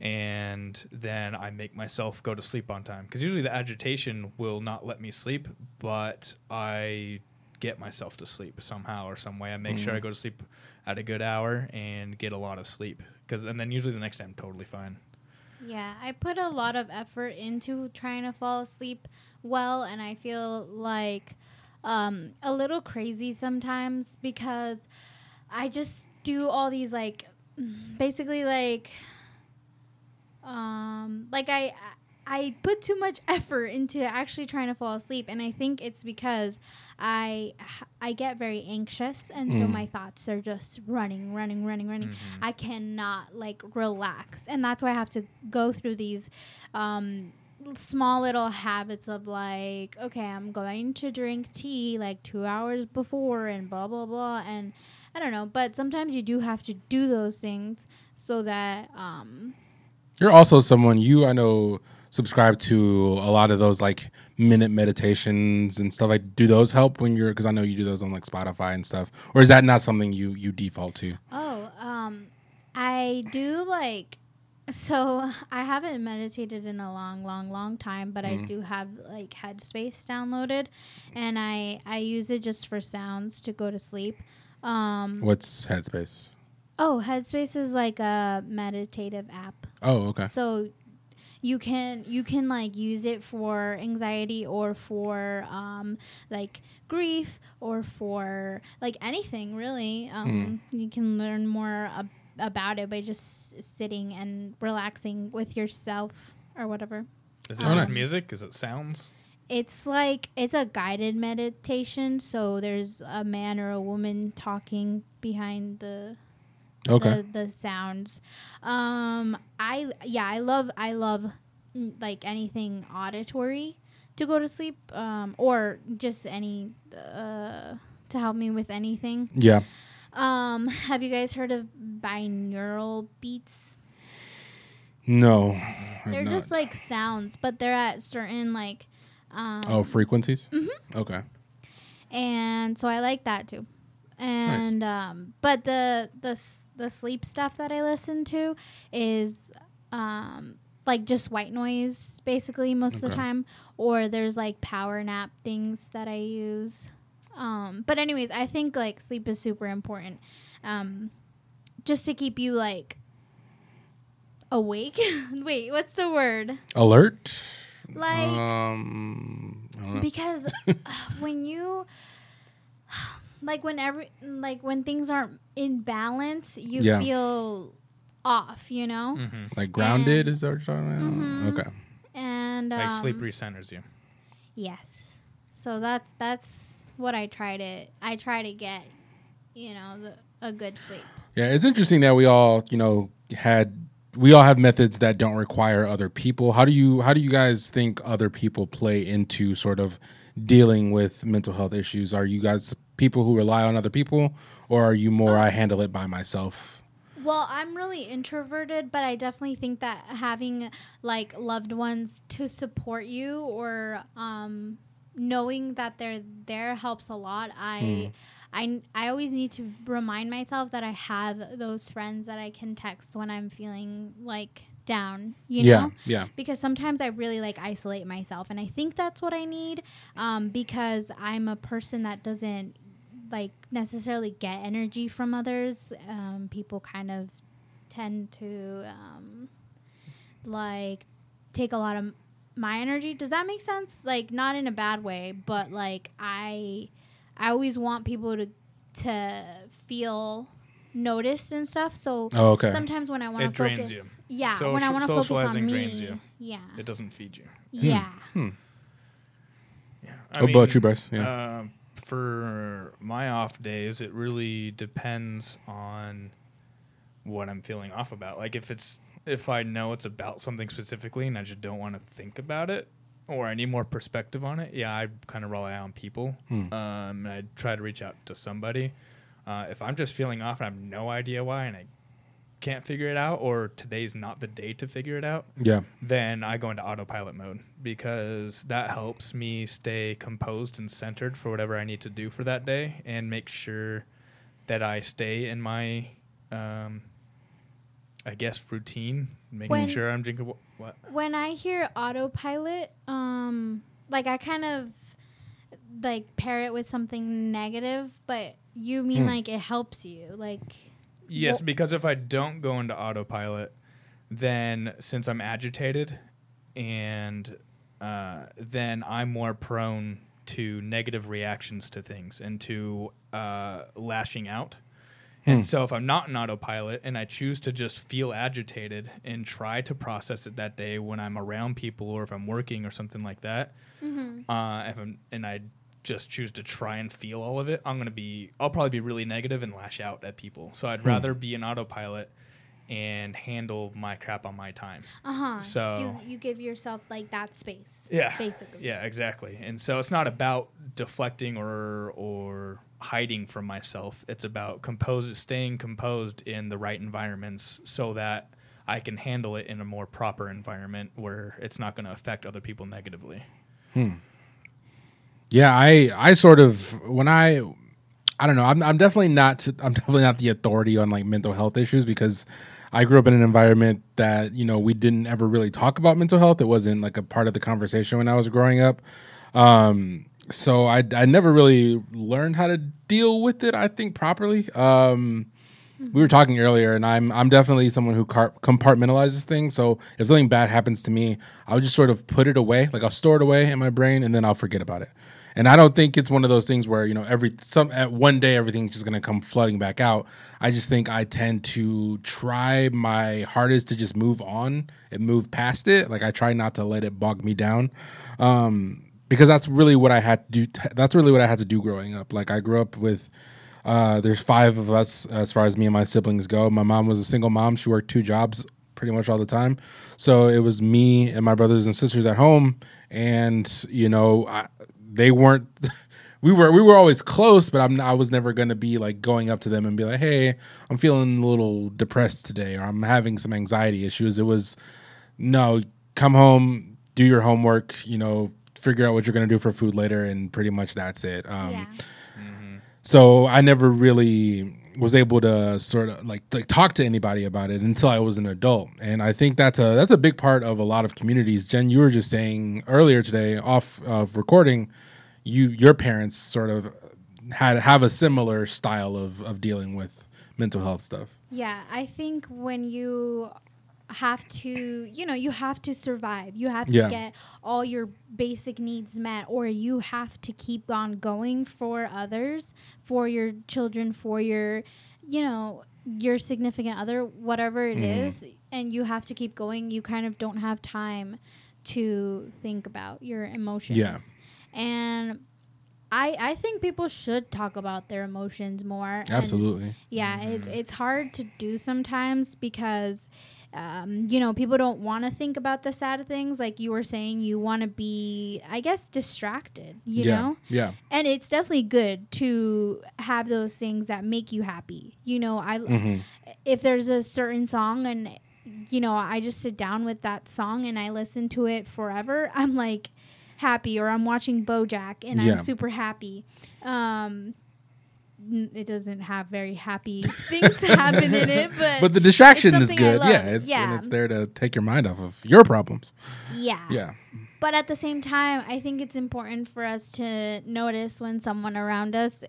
[0.00, 4.60] And then I make myself go to sleep on time because usually the agitation will
[4.60, 5.46] not let me sleep,
[5.78, 7.20] but I
[7.60, 9.52] get myself to sleep somehow or some way.
[9.54, 10.42] I make sure I go to sleep
[10.86, 14.00] at a good hour and get a lot of sleep because, and then usually the
[14.00, 14.96] next day I'm totally fine.
[15.64, 19.06] Yeah, I put a lot of effort into trying to fall asleep
[19.42, 21.36] well, and I feel like
[21.84, 24.86] um, a little crazy sometimes because
[25.50, 27.26] I just do all these like
[27.98, 28.90] basically like
[30.42, 31.74] um like I
[32.26, 36.04] I put too much effort into actually trying to fall asleep and I think it's
[36.04, 36.60] because
[36.98, 37.54] I
[38.00, 39.70] I get very anxious and so Mm.
[39.70, 42.14] my thoughts are just running running running running Mhm.
[42.40, 46.28] I cannot like relax and that's why I have to go through these
[46.74, 47.32] um
[47.74, 53.46] small little habits of like okay I'm going to drink tea like 2 hours before
[53.46, 54.72] and blah blah blah and
[55.14, 59.54] I don't know but sometimes you do have to do those things so that um
[60.20, 61.80] You're also someone you I know
[62.12, 66.08] subscribe to a lot of those like minute meditations and stuff.
[66.08, 67.30] Like, do those help when you're?
[67.30, 69.10] Because I know you do those on like Spotify and stuff.
[69.34, 71.16] Or is that not something you you default to?
[71.32, 72.28] Oh, um,
[72.76, 74.18] I do like.
[74.70, 78.46] So I haven't meditated in a long, long, long time, but I Mhm.
[78.46, 80.66] do have like Headspace downloaded,
[81.16, 84.22] and I I use it just for sounds to go to sleep.
[84.62, 86.28] Um, What's Headspace?
[86.78, 89.66] oh, Headspace is like a meditative app.
[89.82, 90.26] Oh, okay.
[90.28, 90.68] So
[91.42, 95.98] you can you can like use it for anxiety or for um
[96.30, 100.08] like grief or for like anything really.
[100.14, 105.56] Um you can learn more ab- about it by just s- sitting and relaxing with
[105.56, 107.04] yourself or whatever.
[107.50, 108.32] Is it Oh, just music?
[108.32, 109.12] Is it sounds?
[109.48, 115.80] It's like it's a guided meditation, so there's a man or a woman talking behind
[115.80, 116.16] the
[116.88, 117.22] Okay.
[117.22, 118.20] the, the sounds.
[118.62, 121.26] Um, I yeah, I love I love
[121.76, 123.76] mm, like anything auditory
[124.16, 127.74] to go to sleep, um, or just any uh,
[128.08, 129.30] to help me with anything.
[129.34, 129.60] yeah.
[130.12, 131.68] Um, have you guys heard of
[132.00, 133.78] binaural beats?
[135.06, 135.58] No.
[136.06, 136.58] They're just not.
[136.58, 138.86] like sounds, but they're at certain like
[139.30, 140.48] um, oh frequencies.
[140.52, 140.98] Mm-hmm.
[140.98, 141.20] Okay.
[142.10, 143.66] and so I like that too.
[144.22, 146.40] And um, but the the
[146.76, 148.54] the sleep stuff that I listen to
[148.92, 149.52] is
[149.90, 150.54] um
[150.86, 153.44] like just white noise basically most of the time,
[153.76, 156.88] or there's like power nap things that I use.
[157.36, 160.20] Um, but anyways, I think like sleep is super important,
[160.62, 161.10] um,
[161.84, 162.98] just to keep you like
[164.52, 165.00] awake.
[165.32, 166.58] Wait, what's the word?
[166.76, 167.44] Alert.
[167.92, 169.68] Like um.
[169.78, 170.00] I don't know.
[170.00, 170.74] because uh,
[171.18, 171.86] when you
[173.42, 176.98] like whenever like when things aren't in balance you Yeah.
[177.00, 177.74] feel
[178.24, 179.44] off you know Mm-hmm.
[179.56, 181.12] like grounded is that what you're talking about?
[181.12, 181.58] Mhm.
[181.58, 181.70] Okay.
[182.14, 183.82] and Like um, sleep recenters you.
[184.54, 185.12] yes
[185.50, 188.82] so that's that's what i try to i try to get
[189.54, 190.14] you know the,
[190.46, 191.02] a good sleep
[191.34, 193.72] Yeah, it's interesting that we all, you know, had
[194.16, 196.52] we all have methods that don't require other people.
[196.52, 199.98] How do you how do you guys think other people play into sort of
[200.44, 202.12] dealing with mental health issues?
[202.12, 204.34] Are you guys people who rely on other people
[204.68, 206.82] or are you more I handle it by myself?
[207.22, 210.70] Well, I'm really introverted, but I definitely think that having
[211.02, 214.78] like loved ones to support you or um,
[215.14, 217.50] knowing that they're there helps a lot.
[217.56, 218.12] I,
[218.52, 222.74] I, I always need to remind myself that I have those friends that I can
[222.74, 225.92] text when I'm feeling like down, you yeah, know?
[226.04, 229.84] yeah, Because sometimes I really like isolate myself and I think that's what I need
[230.16, 232.76] um, because I'm a person that doesn't
[233.32, 235.92] like necessarily get energy from others.
[236.08, 237.30] Um, people kind of
[237.88, 239.48] tend to um,
[240.44, 241.06] like
[241.52, 242.12] take a lot of
[242.54, 243.14] my energy.
[243.14, 244.02] Does that make sense?
[244.04, 246.88] Like not in a bad way, but like I
[247.36, 248.48] I always want people to
[249.04, 250.48] to feel
[250.94, 251.96] noticed and stuff.
[251.96, 252.70] So Oh, okay.
[252.70, 254.04] sometimes when I want to focus, you.
[254.28, 256.20] yeah, Social- when I want to focus on me, you.
[256.38, 257.44] yeah, It doesn't feed you.
[257.70, 258.12] yeah.
[258.34, 258.50] Hmm.
[260.04, 260.10] Yeah.
[260.38, 261.08] What about you, Bryce?
[261.10, 261.58] Yeah.
[261.60, 261.72] Um,
[262.12, 266.30] for my off days, it really depends on
[267.24, 268.36] what I'm feeling off about.
[268.36, 271.94] Like if it's if I know it's about something specifically and I just don't want
[271.94, 272.86] to think about it,
[273.28, 276.36] or I need more perspective on it, yeah, I kind of rely on people.
[276.48, 276.70] Hmm.
[276.70, 278.92] Um, and I try to reach out to somebody.
[279.46, 281.86] Uh, if I'm just feeling off and I have no idea why and I
[282.62, 285.80] can't figure it out, or today's not the day to figure it out, yeah.
[286.00, 291.50] then I go into autopilot mode because that helps me stay composed and centered for
[291.50, 294.06] whatever I need to do for that day and make sure
[294.68, 296.06] that I stay in my,
[296.50, 297.02] um,
[298.24, 300.46] I guess, routine, making When- sure I'm drinking.
[300.46, 300.96] wa- What?
[301.12, 304.94] When I hear autopilot, um, like I kind of
[306.02, 309.28] like pair it with something negative, but you mean Hmm.
[309.28, 310.60] like it helps you, like
[311.32, 313.74] Yes, Well- because if I don't go into autopilot,
[314.30, 316.18] then since I'm agitated
[316.76, 317.56] and
[318.00, 324.76] uh, then I'm more prone to negative reactions to things and to uh, lashing out.
[325.44, 329.44] And so if I'm not in autopilot and I choose to just feel agitated and
[329.44, 332.92] try to process it that day when I'm around people or if I'm working or
[332.92, 333.74] something like that,
[334.48, 335.60] uh, if I'm, and I
[336.02, 339.00] just choose to try and feel all of it, I'm gonna be I'll probably be
[339.00, 340.70] really negative and lash out at people.
[340.74, 342.30] So I'd rather be an autopilot
[342.88, 345.02] and handle my crap on my time.
[345.24, 345.60] uh huh.
[345.62, 348.36] So- you you give yourself like that space, Yeah.
[348.36, 348.80] basically.
[348.84, 349.58] Yeah, exactly.
[349.62, 354.24] And so it's not about deflecting or or hiding from myself.
[354.28, 358.50] It's about compose staying composed in the right environments so that
[358.86, 362.44] I can handle it in a more proper environment where it's not going to affect
[362.46, 363.42] other people negatively.
[365.52, 367.60] Yeah, I I sort of when I
[368.40, 371.52] I don't know, I'm I'm definitely not I'm definitely not the authority on like mental
[371.52, 372.46] health issues because
[372.92, 376.16] I grew up in an environment that, you know, we didn't ever really talk about
[376.16, 376.60] mental health.
[376.62, 379.02] It wasn't like a part of the conversation when I was growing up.
[379.54, 384.70] Um so I I never really learned how to deal with it, I think properly.
[384.72, 385.48] Um
[386.12, 389.74] we were talking earlier, and I'm I'm definitely someone who car- compartmentalizes things.
[389.74, 393.02] So if something bad happens to me, I'll just sort of put it away, like
[393.04, 395.10] I'll store it away in my brain, and then I'll forget about it.
[395.54, 398.12] And I don't think it's one of those things where you know every some at
[398.12, 400.26] one day everything's just gonna come flooding back out.
[400.60, 405.50] I just think I tend to try my hardest to just move on and move
[405.50, 406.10] past it.
[406.10, 407.90] Like I try not to let it bog me down.
[408.38, 410.80] Um, because that's really what I had to do.
[410.94, 412.32] That's really what I had to do growing up.
[412.32, 413.30] Like I grew up with
[413.84, 416.68] uh, there's five of us as far as me and my siblings go.
[416.70, 417.76] My mom was a single mom.
[417.76, 419.78] She worked two jobs pretty much all the time.
[420.16, 422.78] So it was me and my brothers and sisters at home.
[423.10, 424.68] And, you know, I,
[425.12, 425.68] they weren't,
[426.42, 429.20] we were, we were always close, but I'm, I was never going to be like
[429.20, 430.54] going up to them and be like, Hey,
[430.90, 434.38] I'm feeling a little depressed today, or I'm having some anxiety issues.
[434.38, 434.76] It was,
[435.38, 435.82] no,
[436.14, 439.72] come home, do your homework, you know, figure out what you're going to do for
[439.72, 440.24] food later.
[440.24, 441.48] And pretty much that's it.
[441.48, 441.86] Um, yeah.
[443.02, 447.70] so I never really was able to sort of like like talk to anybody about
[447.70, 448.90] it until I was an adult.
[449.00, 451.64] And I think that's a that's a big part of a lot of communities.
[451.64, 454.90] Jen, you were just saying earlier today off of recording,
[455.44, 456.94] you your parents sort of
[457.52, 460.24] had have a similar style of of dealing with
[460.56, 461.28] mental health stuff.
[461.50, 463.50] Yeah, I think when you
[464.12, 466.56] have to, you know, you have to survive.
[466.56, 467.10] You have to Yeah.
[467.10, 472.74] get all your basic needs met, or you have to keep on going for others,
[473.02, 474.82] for your children, for your,
[475.26, 478.26] you know, your significant other, whatever it mm-hmm.
[478.26, 479.90] is, and you have to keep going.
[479.90, 481.38] You kind of don't have time
[481.84, 483.98] to think about your emotions.
[483.98, 484.16] Yeah.
[484.72, 485.40] And
[486.10, 489.20] I, I think people should talk about their emotions more.
[489.20, 489.94] and- Absolutely.
[490.10, 490.78] yeah, it's mm-hmm.
[490.78, 493.30] it's hard to do sometimes because
[493.74, 496.58] um, you know people don't want to think about the sad things.
[496.60, 500.00] Like you were saying, you want to be, I guess, distracted.
[500.04, 500.40] You yeah.
[500.40, 500.92] know, Yeah.
[501.10, 505.16] and it's definitely good to have those things that make you happy.
[505.24, 506.20] You know, I Mhm.
[506.64, 508.38] if there's a certain song and
[508.90, 512.50] you know I just sit down with that song and I listen to it forever,
[512.54, 513.10] I'm like
[513.56, 513.98] happy.
[513.98, 515.52] Or I'm watching BoJack and Yeah.
[515.52, 516.44] I'm super happy.
[516.82, 517.54] Um,
[518.50, 522.92] it doesn't have very happy things to happen in it, but But the distraction is
[522.92, 523.20] good.
[523.22, 523.84] Yeah, it's Yeah.
[523.84, 526.12] and it's there to take your mind off of your problems.
[526.54, 526.80] yeah.
[526.90, 527.14] Yeah.
[527.60, 531.76] But at the same time, I think it's important for us to notice when someone
[531.76, 532.42] around us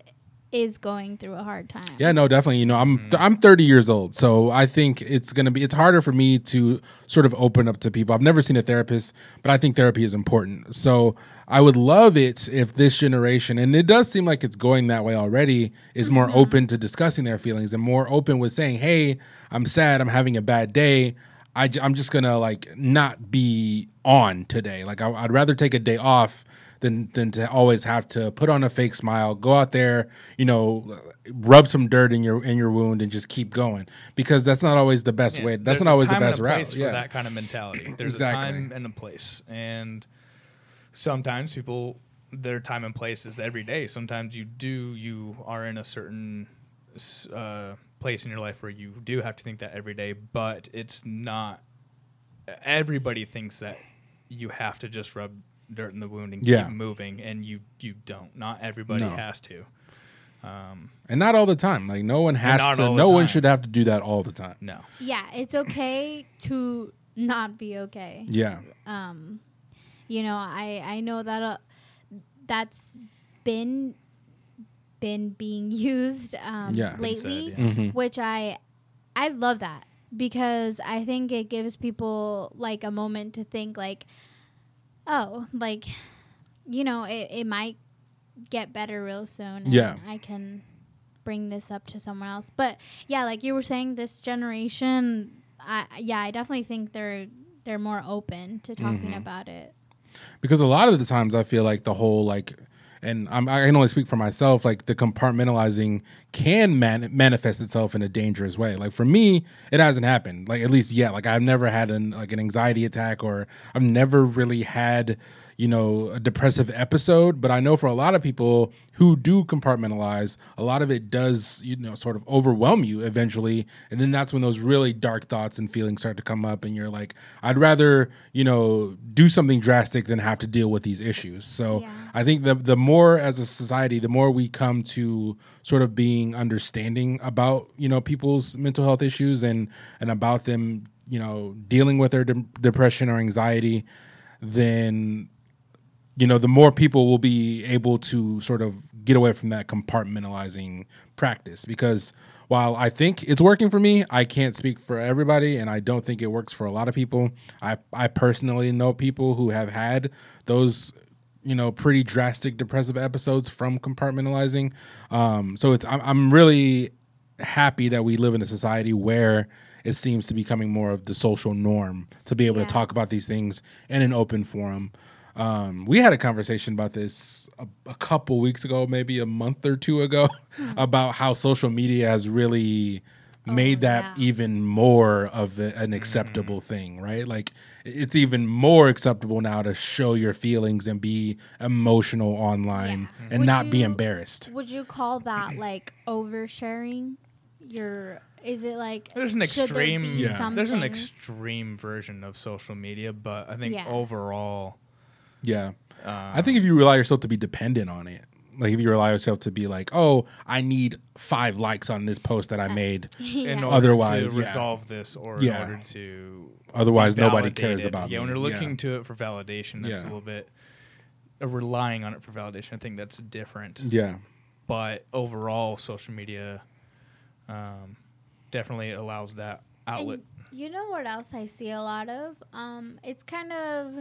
[0.50, 1.84] is going through a hard time.
[1.98, 2.58] Yeah, no, definitely.
[2.58, 3.16] You know, I'm mm.
[3.18, 6.80] I'm 30 years old, so I think it's gonna be it's harder for me to
[7.06, 8.14] sort of open up to people.
[8.14, 10.76] I've never seen a therapist, but I think therapy is important.
[10.76, 14.86] So I would love it if this generation, and it does seem like it's going
[14.86, 16.38] that way already, is more mm-hmm.
[16.38, 19.18] open to discussing their feelings and more open with saying, "Hey,
[19.50, 20.00] I'm sad.
[20.00, 21.16] I'm having a bad day.
[21.56, 24.84] I, am just gonna like not be on today.
[24.84, 26.44] Like I, I'd rather take a day off."
[26.84, 30.44] than than to always have to put on a fake smile, go out there, you
[30.44, 31.00] know,
[31.32, 34.76] rub some dirt in your in your wound and just keep going because that's not
[34.76, 35.56] always the best Yeah, way.
[35.56, 36.54] That's not always the time and best a route.
[36.56, 36.88] place Yeah.
[36.88, 37.94] for that kind of mentality.
[37.96, 38.50] There's Exactly.
[38.50, 40.06] a time and a place, and
[40.94, 42.00] sometimes people
[42.32, 43.86] their time and place is every day.
[43.86, 46.48] Sometimes you do you are in a certain
[47.32, 50.68] uh, place in your life where you do have to think that every day, but
[50.72, 51.60] it's not.
[52.64, 53.78] Everybody thinks that
[54.28, 55.32] you have to just rub
[55.72, 56.64] dirt in the wound and Yeah.
[56.64, 58.36] keep moving, and you you don't.
[58.36, 59.10] Not everybody No.
[59.16, 59.64] has to.
[60.42, 61.88] Um, and not all the time.
[61.88, 62.94] Like no one has to.
[62.94, 64.56] No one should have to do that all the time.
[64.60, 64.80] no.
[65.00, 68.26] Yeah, it's okay to not be okay.
[68.28, 68.60] Yeah.
[68.86, 69.40] Um,
[70.08, 71.56] you know, I I know that uh,
[72.46, 72.96] that's
[73.44, 73.94] been
[75.00, 76.96] been being used um, Yeah.
[76.98, 77.64] Lately, said, yeah.
[77.72, 77.94] Mhm.
[77.94, 78.58] which I
[79.16, 79.86] I love that
[80.16, 84.06] because I think it gives people like a moment to think like,
[85.06, 85.84] oh, like
[86.66, 87.76] you know, it, it might
[88.50, 89.64] get better real soon.
[89.64, 89.96] and Yeah.
[90.08, 90.62] I can
[91.24, 92.50] bring this up to someone else.
[92.50, 97.26] But yeah, like you were saying, this generation, I yeah, I definitely think they're
[97.64, 99.16] they're more open to talking Mhm.
[99.16, 99.74] about it.
[100.40, 102.54] Because a lot of the times I feel like the whole like,
[103.02, 104.64] and I'm, I can only speak for myself.
[104.64, 108.76] Like the compartmentalizing can man- manifest itself in a dangerous way.
[108.76, 110.48] Like for me, it hasn't happened.
[110.48, 111.12] Like at least yet.
[111.12, 115.18] Like I've never had an like an anxiety attack, or I've never really had
[115.56, 117.40] you know a depressive episode.
[117.40, 121.10] But I know for a lot of people who do compartmentalize, a lot of it
[121.10, 125.26] does you know sort of overwhelm you eventually, and then that's when those really dark
[125.26, 129.28] thoughts and feelings start to come up, and you're like, I'd rather you know do
[129.28, 131.44] something drastic than have to deal with these issues.
[131.44, 131.90] So Yeah.
[132.14, 135.94] I think the the more as a society, the more we come to sort of
[135.94, 139.68] being understanding about you know people's mental health issues and
[140.00, 143.84] and about them you know dealing with their de- depression or anxiety,
[144.40, 145.28] then
[146.16, 148.74] you know the more people will be able to sort of
[149.04, 152.12] get away from that compartmentalizing practice because
[152.48, 156.04] while I think it's working for me, I can't speak for everybody, and I don't
[156.04, 157.30] think it works for a lot of people.
[157.62, 160.10] I I personally know people who have had
[160.46, 160.92] those
[161.42, 164.72] you know pretty drastic depressive episodes from compartmentalizing.
[165.10, 166.90] Um, so it's I'm, I'm really
[167.40, 169.48] happy that we live in a society where
[169.82, 172.64] it seems to be becoming more of the social norm to be able Yeah.
[172.66, 174.92] to talk about these things in an open forum.
[175.36, 179.64] Um, we had a conversation about this a, a couple weeks ago, maybe a month
[179.66, 180.28] or two ago,
[180.76, 183.02] about how social media has really
[183.46, 184.24] made that yeah.
[184.24, 187.28] even more of a, an acceptable thing, right?
[187.28, 187.52] Like
[187.84, 193.26] it's even more acceptable now to show your feelings and be emotional online Yeah.
[193.32, 194.48] and Would not be embarrassed.
[194.52, 197.16] Would you call that like oversharing?
[197.66, 200.16] Your is it like There's an should there extreme.
[200.18, 200.36] Yeah.
[200.38, 200.56] something?
[200.56, 203.88] There's an extreme version of social media, but I think Yeah.
[203.88, 204.78] overall,
[205.44, 205.72] Yeah.
[206.04, 208.24] uh, I think if you rely yourself to be dependent on it,
[208.58, 212.18] like if you rely yourself to be like, oh, I need five likes on this
[212.18, 213.50] post that I made, yeah.
[213.52, 214.44] in order Otherwise, to yeah.
[214.46, 215.56] resolve this, or Yeah.
[215.64, 217.86] in order to otherwise nobody cares validated.
[217.94, 218.26] about Yeah, me.
[218.26, 218.54] when you're Yeah.
[218.54, 220.02] looking to it for validation, that's Yeah.
[220.02, 220.48] a little bit
[221.42, 222.74] uh, relying on it for validation.
[222.74, 223.80] I think that's different.
[223.80, 224.16] Yeah.
[224.68, 226.62] But overall, social media
[227.48, 227.96] um,
[228.50, 230.20] definitely allows that outlet.
[230.50, 232.36] And you know what else I see a lot of?
[232.52, 233.94] Um, it's kind of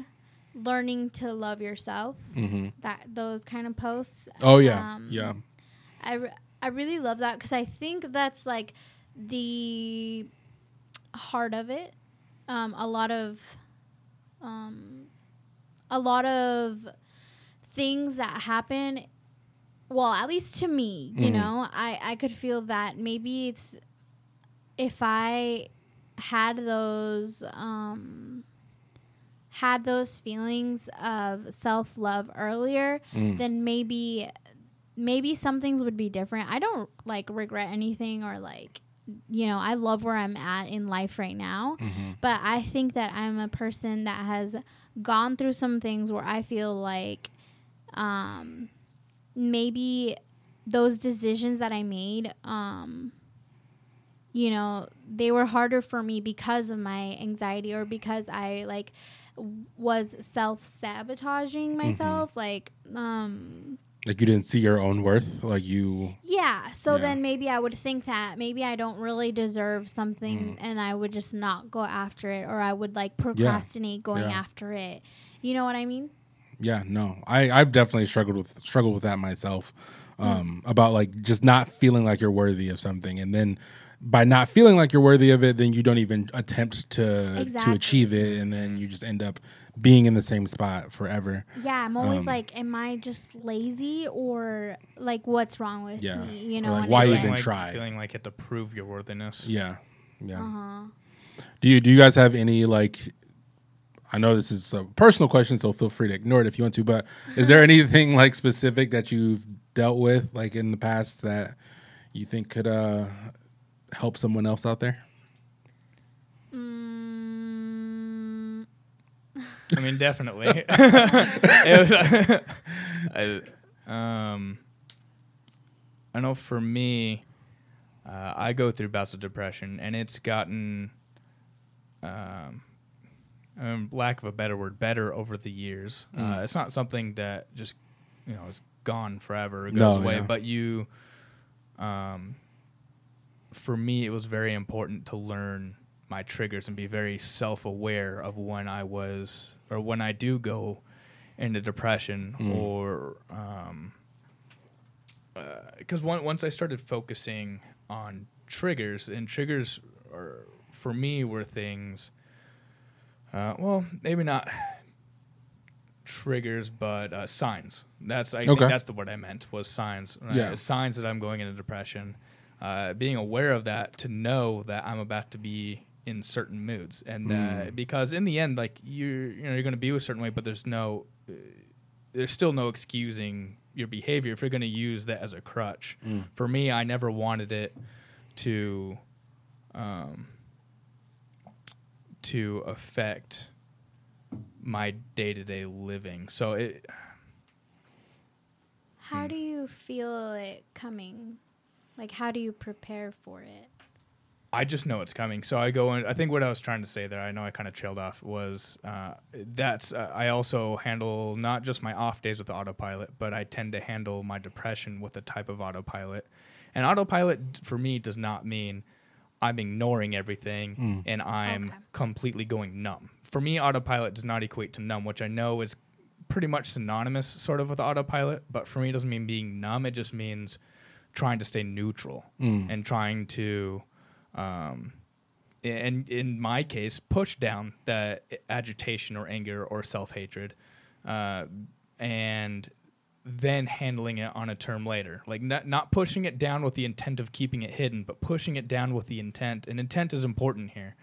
[0.53, 2.15] learning to love yourself.
[2.33, 4.29] hmm That those kind of posts.
[4.41, 4.95] Oh yeah.
[4.95, 5.33] Um, yeah.
[6.01, 8.73] I, re- I really love that because I think that's like
[9.15, 10.25] the
[11.15, 11.93] heart of it.
[12.47, 13.39] Um, a lot of,
[14.41, 15.05] um,
[15.89, 16.85] a lot of
[17.61, 19.05] things that happen.
[19.89, 21.33] Well, at least to me, you Mhm.
[21.33, 23.75] know, I I could feel that maybe it's
[24.77, 25.69] if I
[26.17, 28.43] had those um
[29.53, 33.37] had those feelings of self love earlier, Mm.
[33.37, 34.29] then maybe
[34.95, 36.49] maybe some things would be different.
[36.51, 38.81] I don't like regret anything or like
[39.29, 42.15] you know, I love where I'm at in life right now, Mhm.
[42.21, 44.55] but I think that I'm a person that has
[45.01, 47.29] gone through some things where I feel like
[47.95, 48.69] um
[49.35, 50.15] maybe
[50.65, 53.11] those decisions that I made, um,
[54.31, 58.91] you know, they were harder for me because of my anxiety or because I like
[59.77, 62.35] was self sabotaging myself.
[62.37, 65.43] Like, um, Like you didn't see your own worth.
[65.43, 66.15] Like you.
[66.23, 66.71] yeah.
[66.71, 67.01] So Yeah.
[67.01, 69.89] then maybe I would think that maybe I don't really deserve Mm.
[69.89, 74.23] something and I would just not go after it or I would like procrastinate going
[74.23, 74.39] Yeah.
[74.39, 75.01] after it.
[75.41, 76.09] You know what I mean?
[76.59, 79.73] Yeah, no, I I've definitely struggled with struggled with that myself.
[80.17, 80.23] Hmm.
[80.27, 83.57] Um, about like just not feeling like you're worthy of something, and then
[84.05, 87.71] by not feeling like you're worthy of it, then you don't even attempt to Exactly.
[87.71, 89.39] to achieve it, and then you just end up
[89.79, 91.45] being in the same spot forever.
[91.63, 96.17] Yeah, I'm always Um, like, am I just lazy or like what's wrong with Yeah.
[96.25, 96.53] me?
[96.53, 97.71] You know, like, why I feeling get- even like, try?
[97.73, 99.47] Feeling like you have to prove your worthiness.
[99.47, 99.77] Yeah,
[100.19, 100.43] yeah.
[100.43, 100.81] Uh-huh.
[101.61, 102.99] Do you do you guys have any like?
[104.11, 106.63] I know this is a personal question, so feel free to ignore it if you
[106.65, 106.83] want to.
[106.83, 111.55] But is there anything like specific that you've dealt with like in the past that
[112.11, 113.05] you think could uh
[113.93, 115.03] help someone else out there?
[116.53, 118.65] Mm,
[119.75, 120.63] I mean, definitely.
[120.69, 121.91] it was,
[123.87, 124.59] I, um,
[126.13, 127.23] I know for me,
[128.05, 130.91] uh, I go through bouts of depression, and it's gotten,
[132.03, 132.61] um,
[133.59, 136.07] um, lack of a better word, better over the years.
[136.17, 137.73] Uh, it's not something that just,
[138.27, 140.21] you know, is gone forever or goes No, away, yeah.
[140.21, 140.85] but you,
[141.79, 142.35] um,
[143.53, 145.75] for me, it was very important to learn
[146.09, 150.37] my triggers and be very self aware of when I was or when I do
[150.39, 150.81] go
[151.37, 152.51] into depression Mm.
[152.55, 153.17] or
[155.79, 159.79] because one once I started focusing on triggers and triggers
[160.13, 162.11] are for me were things
[163.33, 164.47] uh, well maybe not
[166.05, 168.47] triggers but uh, signs that's I Okay.
[168.55, 170.55] think that's the word I meant was signs Uh, Yeah.
[170.55, 172.15] signs that I'm going into depression
[172.63, 177.01] uh, being aware of that to know that I'm about to be in certain moods
[177.03, 177.75] and uh, Mm.
[177.75, 180.29] because in the end like you're you know you're going to be a certain way
[180.29, 181.33] but there's no uh,
[182.13, 185.97] there's still no excusing your behavior if you're going to use that as a crutch
[186.05, 186.25] Mm.
[186.33, 187.75] for me I never wanted it
[188.37, 188.97] to
[189.75, 190.27] um,
[192.23, 193.49] to affect
[194.61, 196.85] my day-to-day living so it
[198.97, 201.37] how do you feel it coming?
[201.97, 203.67] Like, how do you prepare for it?
[204.51, 205.41] I just know it's coming.
[205.41, 206.05] So I go in.
[206.05, 207.97] I think what I was trying to say there, I know I kind of trailed
[207.97, 213.11] off, was uh, that's uh, I also handle not just my off days with autopilot,
[213.17, 216.27] but I tend to handle my depression with a type of autopilot.
[216.75, 218.83] And autopilot for me does not mean
[219.41, 221.75] I'm ignoring everything and I'm Okay.
[221.91, 223.09] completely going numb.
[223.23, 225.75] For me, autopilot does not equate to numb, which I know is
[226.29, 228.43] pretty much synonymous sort of with autopilot.
[228.51, 229.85] But for me, it doesn't mean being numb.
[229.87, 230.59] It just means
[231.13, 233.83] trying to stay neutral and trying to
[234.35, 234.93] um,
[235.63, 240.55] and in my case, push down the agitation or anger or self hatred,
[241.05, 241.45] uh,
[241.99, 242.69] and
[243.25, 245.23] then handling it on a term later.
[245.25, 248.55] Like not not pushing it down with the intent of keeping it hidden, but pushing
[248.57, 249.67] it down with the intent.
[249.67, 250.95] And intent is important here.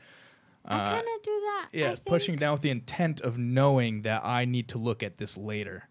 [0.67, 1.69] I Uh, kind of do that.
[1.73, 5.03] I yeah, think, pushing down with the intent of knowing that I need to look
[5.03, 5.89] at this later.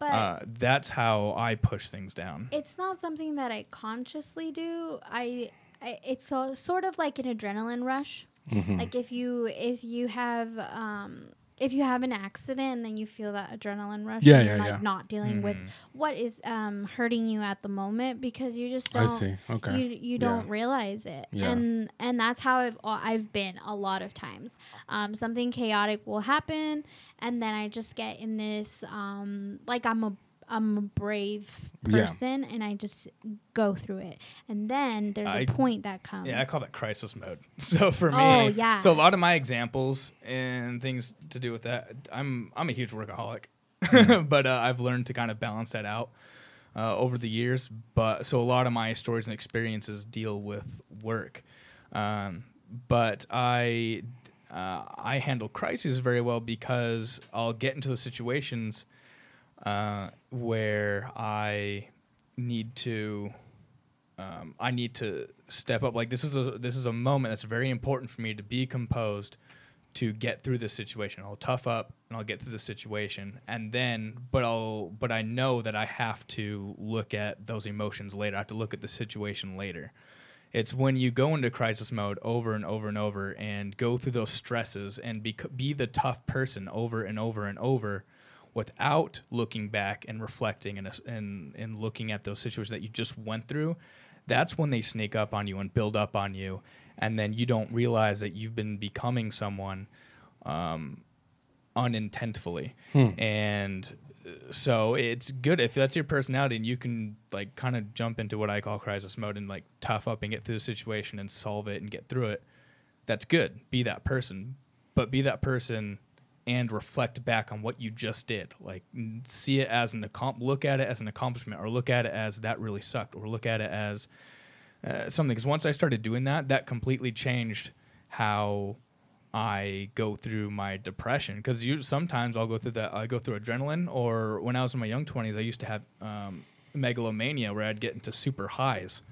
[0.00, 2.48] But Uh, that's how I push things down.
[2.50, 4.98] it's not something that I consciously do.
[5.04, 5.50] I,
[5.82, 8.26] I it's so, sort of like an adrenaline rush.
[8.50, 8.78] Mm-hmm.
[8.78, 11.12] Like if you if you have um
[11.60, 14.56] if you have an accident and then you feel that adrenaline rush Yeah, and yeah,
[14.56, 14.78] like yeah.
[14.80, 15.68] not dealing with Mhm.
[15.92, 19.36] what is um hurting you at the moment because you just don't I see.
[19.50, 19.76] Okay.
[19.78, 20.18] you you Yeah.
[20.28, 21.50] don't realize it Yeah.
[21.52, 24.56] and and that's how I've I've been a lot of times
[24.88, 26.84] um, something chaotic will happen
[27.18, 30.16] and then I just get in this um, like I'm a
[30.50, 32.06] I'm a brave Yeah.
[32.06, 33.08] person and I just
[33.54, 36.72] go through it and then there's a I- point that comes Yeah, I call that
[36.72, 37.38] crisis mode.
[37.60, 38.80] So for me, Oh, yeah.
[38.80, 42.72] So a lot of my examples and things to do with that, I'm I'm a
[42.72, 43.44] huge workaholic,
[44.28, 46.10] but uh, I've learned to kind of balance that out
[46.76, 47.68] uh, over the years.
[47.94, 51.42] But so a lot of my stories and experiences deal with work,
[51.92, 52.44] um,
[52.88, 54.02] but I
[54.50, 58.84] uh, I handle crises very well because I'll get into those situations
[59.64, 61.88] uh, where I
[62.36, 63.32] need to
[64.18, 65.94] um, I need to step up.
[65.94, 68.66] Like this is a this is a moment that's very important for me to be
[68.66, 69.36] composed
[69.94, 71.22] to get through this situation.
[71.24, 75.22] I'll tough up and I'll get through the situation, and then but I'll but I
[75.22, 78.36] know that I have to look at those emotions later.
[78.36, 79.92] I have to look at the situation later.
[80.52, 84.12] It's when you go into crisis mode over and over and over and go through
[84.12, 88.04] those stresses and be, be the tough person over and over and over
[88.54, 93.18] without looking back and reflecting and and and looking at those situations that you just
[93.18, 93.76] went through,
[94.26, 96.62] that's when they sneak up on you and build up on you,
[96.98, 99.86] and then you don't realize that you've been becoming someone
[100.44, 101.02] um,
[101.76, 102.74] unintentfully,
[103.18, 103.96] and
[104.26, 108.18] uh, so it's good if that's your personality and you can like kind of jump
[108.18, 111.18] into what I call crisis mode and like tough up and get through the situation
[111.18, 112.42] and solve it and get through it.
[113.06, 113.60] That's good.
[113.70, 114.56] Be that person,
[114.94, 115.98] but be that person
[116.46, 118.54] and reflect back on what you just did.
[118.60, 118.82] Like
[119.26, 122.12] see it as an accom- look at it as an accomplishment, or look at it
[122.12, 124.08] as that really sucked, or look at it as
[124.84, 125.34] uh, something.
[125.34, 127.72] Because once I started doing that, that completely changed
[128.08, 128.76] how
[129.32, 131.36] I go through my depression.
[131.36, 132.94] Because you sometimes I'll go through that.
[132.94, 135.66] I go through adrenaline, or when I was in my young twenties, I used to
[135.66, 139.02] have um, megalomania, where I'd get into super highs.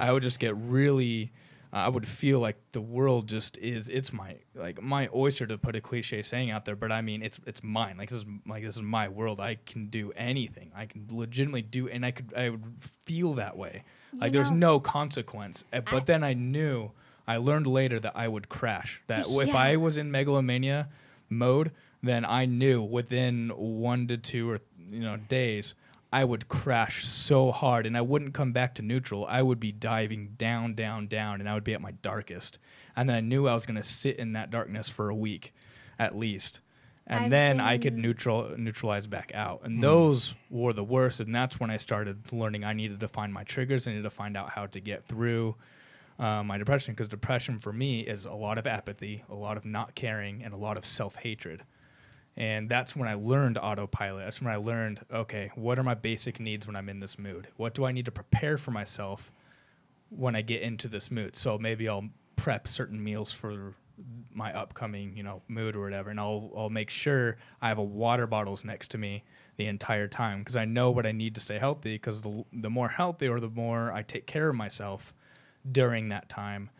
[0.00, 1.32] I would just get really.
[1.74, 3.88] I would feel like the world just is.
[3.88, 7.22] It's my like my oyster to put a cliche saying out there, but I mean
[7.22, 7.96] it's it's mine.
[7.96, 9.40] Like this is like this is my world.
[9.40, 10.70] I can do anything.
[10.76, 13.84] I can legitimately do, and I could I would feel that way.
[14.12, 15.64] Like You there's no consequence.
[15.72, 16.90] Uh, But then I knew.
[17.26, 19.00] I learned later that I would crash.
[19.06, 20.88] That if I was in megalomania
[21.30, 21.70] mode,
[22.02, 24.58] then I knew within one to two or
[24.90, 25.74] you know days
[26.12, 29.24] I would crash so hard and I wouldn't come back to neutral.
[29.26, 32.58] I would be diving down, down, down, and I would be at my darkest.
[32.94, 35.54] And then I knew I was going to sit in that darkness for a week,
[35.98, 36.60] at least.
[37.06, 39.62] And I've then I could neutral neutralize back out.
[39.64, 41.18] And those were the worst.
[41.20, 43.88] And that's when I started learning I needed to find my triggers.
[43.88, 45.56] I needed to find out how to get through
[46.18, 49.64] uh, my depression because depression for me is a lot of apathy, a lot of
[49.64, 51.64] not caring, and a lot of self hatred.
[52.36, 54.24] And that's when I learned autopilot.
[54.24, 57.48] That's when I learned, okay, what are my basic needs when I'm in this mood?
[57.56, 59.30] What do I need to prepare for myself
[60.08, 61.36] when I get into this mood?
[61.36, 63.74] So maybe I'll prep certain meals for
[64.32, 67.84] my upcoming, you know, mood or whatever, and I'll I'll make sure I have a
[67.84, 69.24] water bottles next to me
[69.56, 71.94] the entire time because I know what I need to stay healthy.
[71.94, 75.14] Because the the more healthy or the more I take care of myself
[75.70, 76.70] during that time,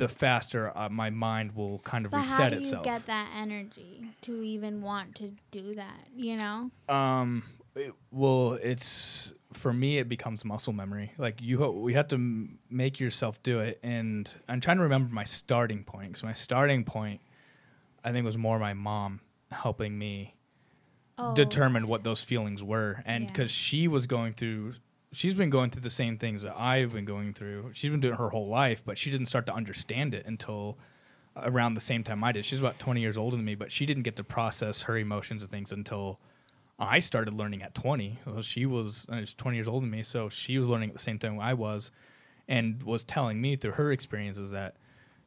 [0.00, 2.84] the faster uh, my mind will kind of But reset how do itself.
[2.84, 6.08] you get that energy to even want to do that?
[6.16, 7.44] You know, Um,
[7.76, 9.98] it- well, it's for me.
[9.98, 11.12] It becomes muscle memory.
[11.18, 13.78] Like you, ho- we have to m- make yourself do it.
[13.82, 17.20] And I'm trying to remember my starting point because my starting point,
[18.04, 19.20] I think, was more my mom
[19.50, 20.34] helping me
[21.18, 23.28] oh, determine what those feelings were, and Yeah.
[23.32, 24.74] because she was going through.
[25.12, 27.70] She's been going through the same things that I've been going through.
[27.72, 30.78] She's been doing it her whole life, but she didn't start to understand it until
[31.36, 32.44] around the same time I did.
[32.44, 35.42] She's about 20 years older than me, but she didn't get to process her emotions
[35.42, 36.20] and things until
[36.78, 38.20] I started learning at 20.
[38.26, 40.94] Well, she was, uh, she's 20 years older than me, so she was learning at
[40.94, 41.90] the same time I was
[42.48, 44.76] and was telling me through her experiences that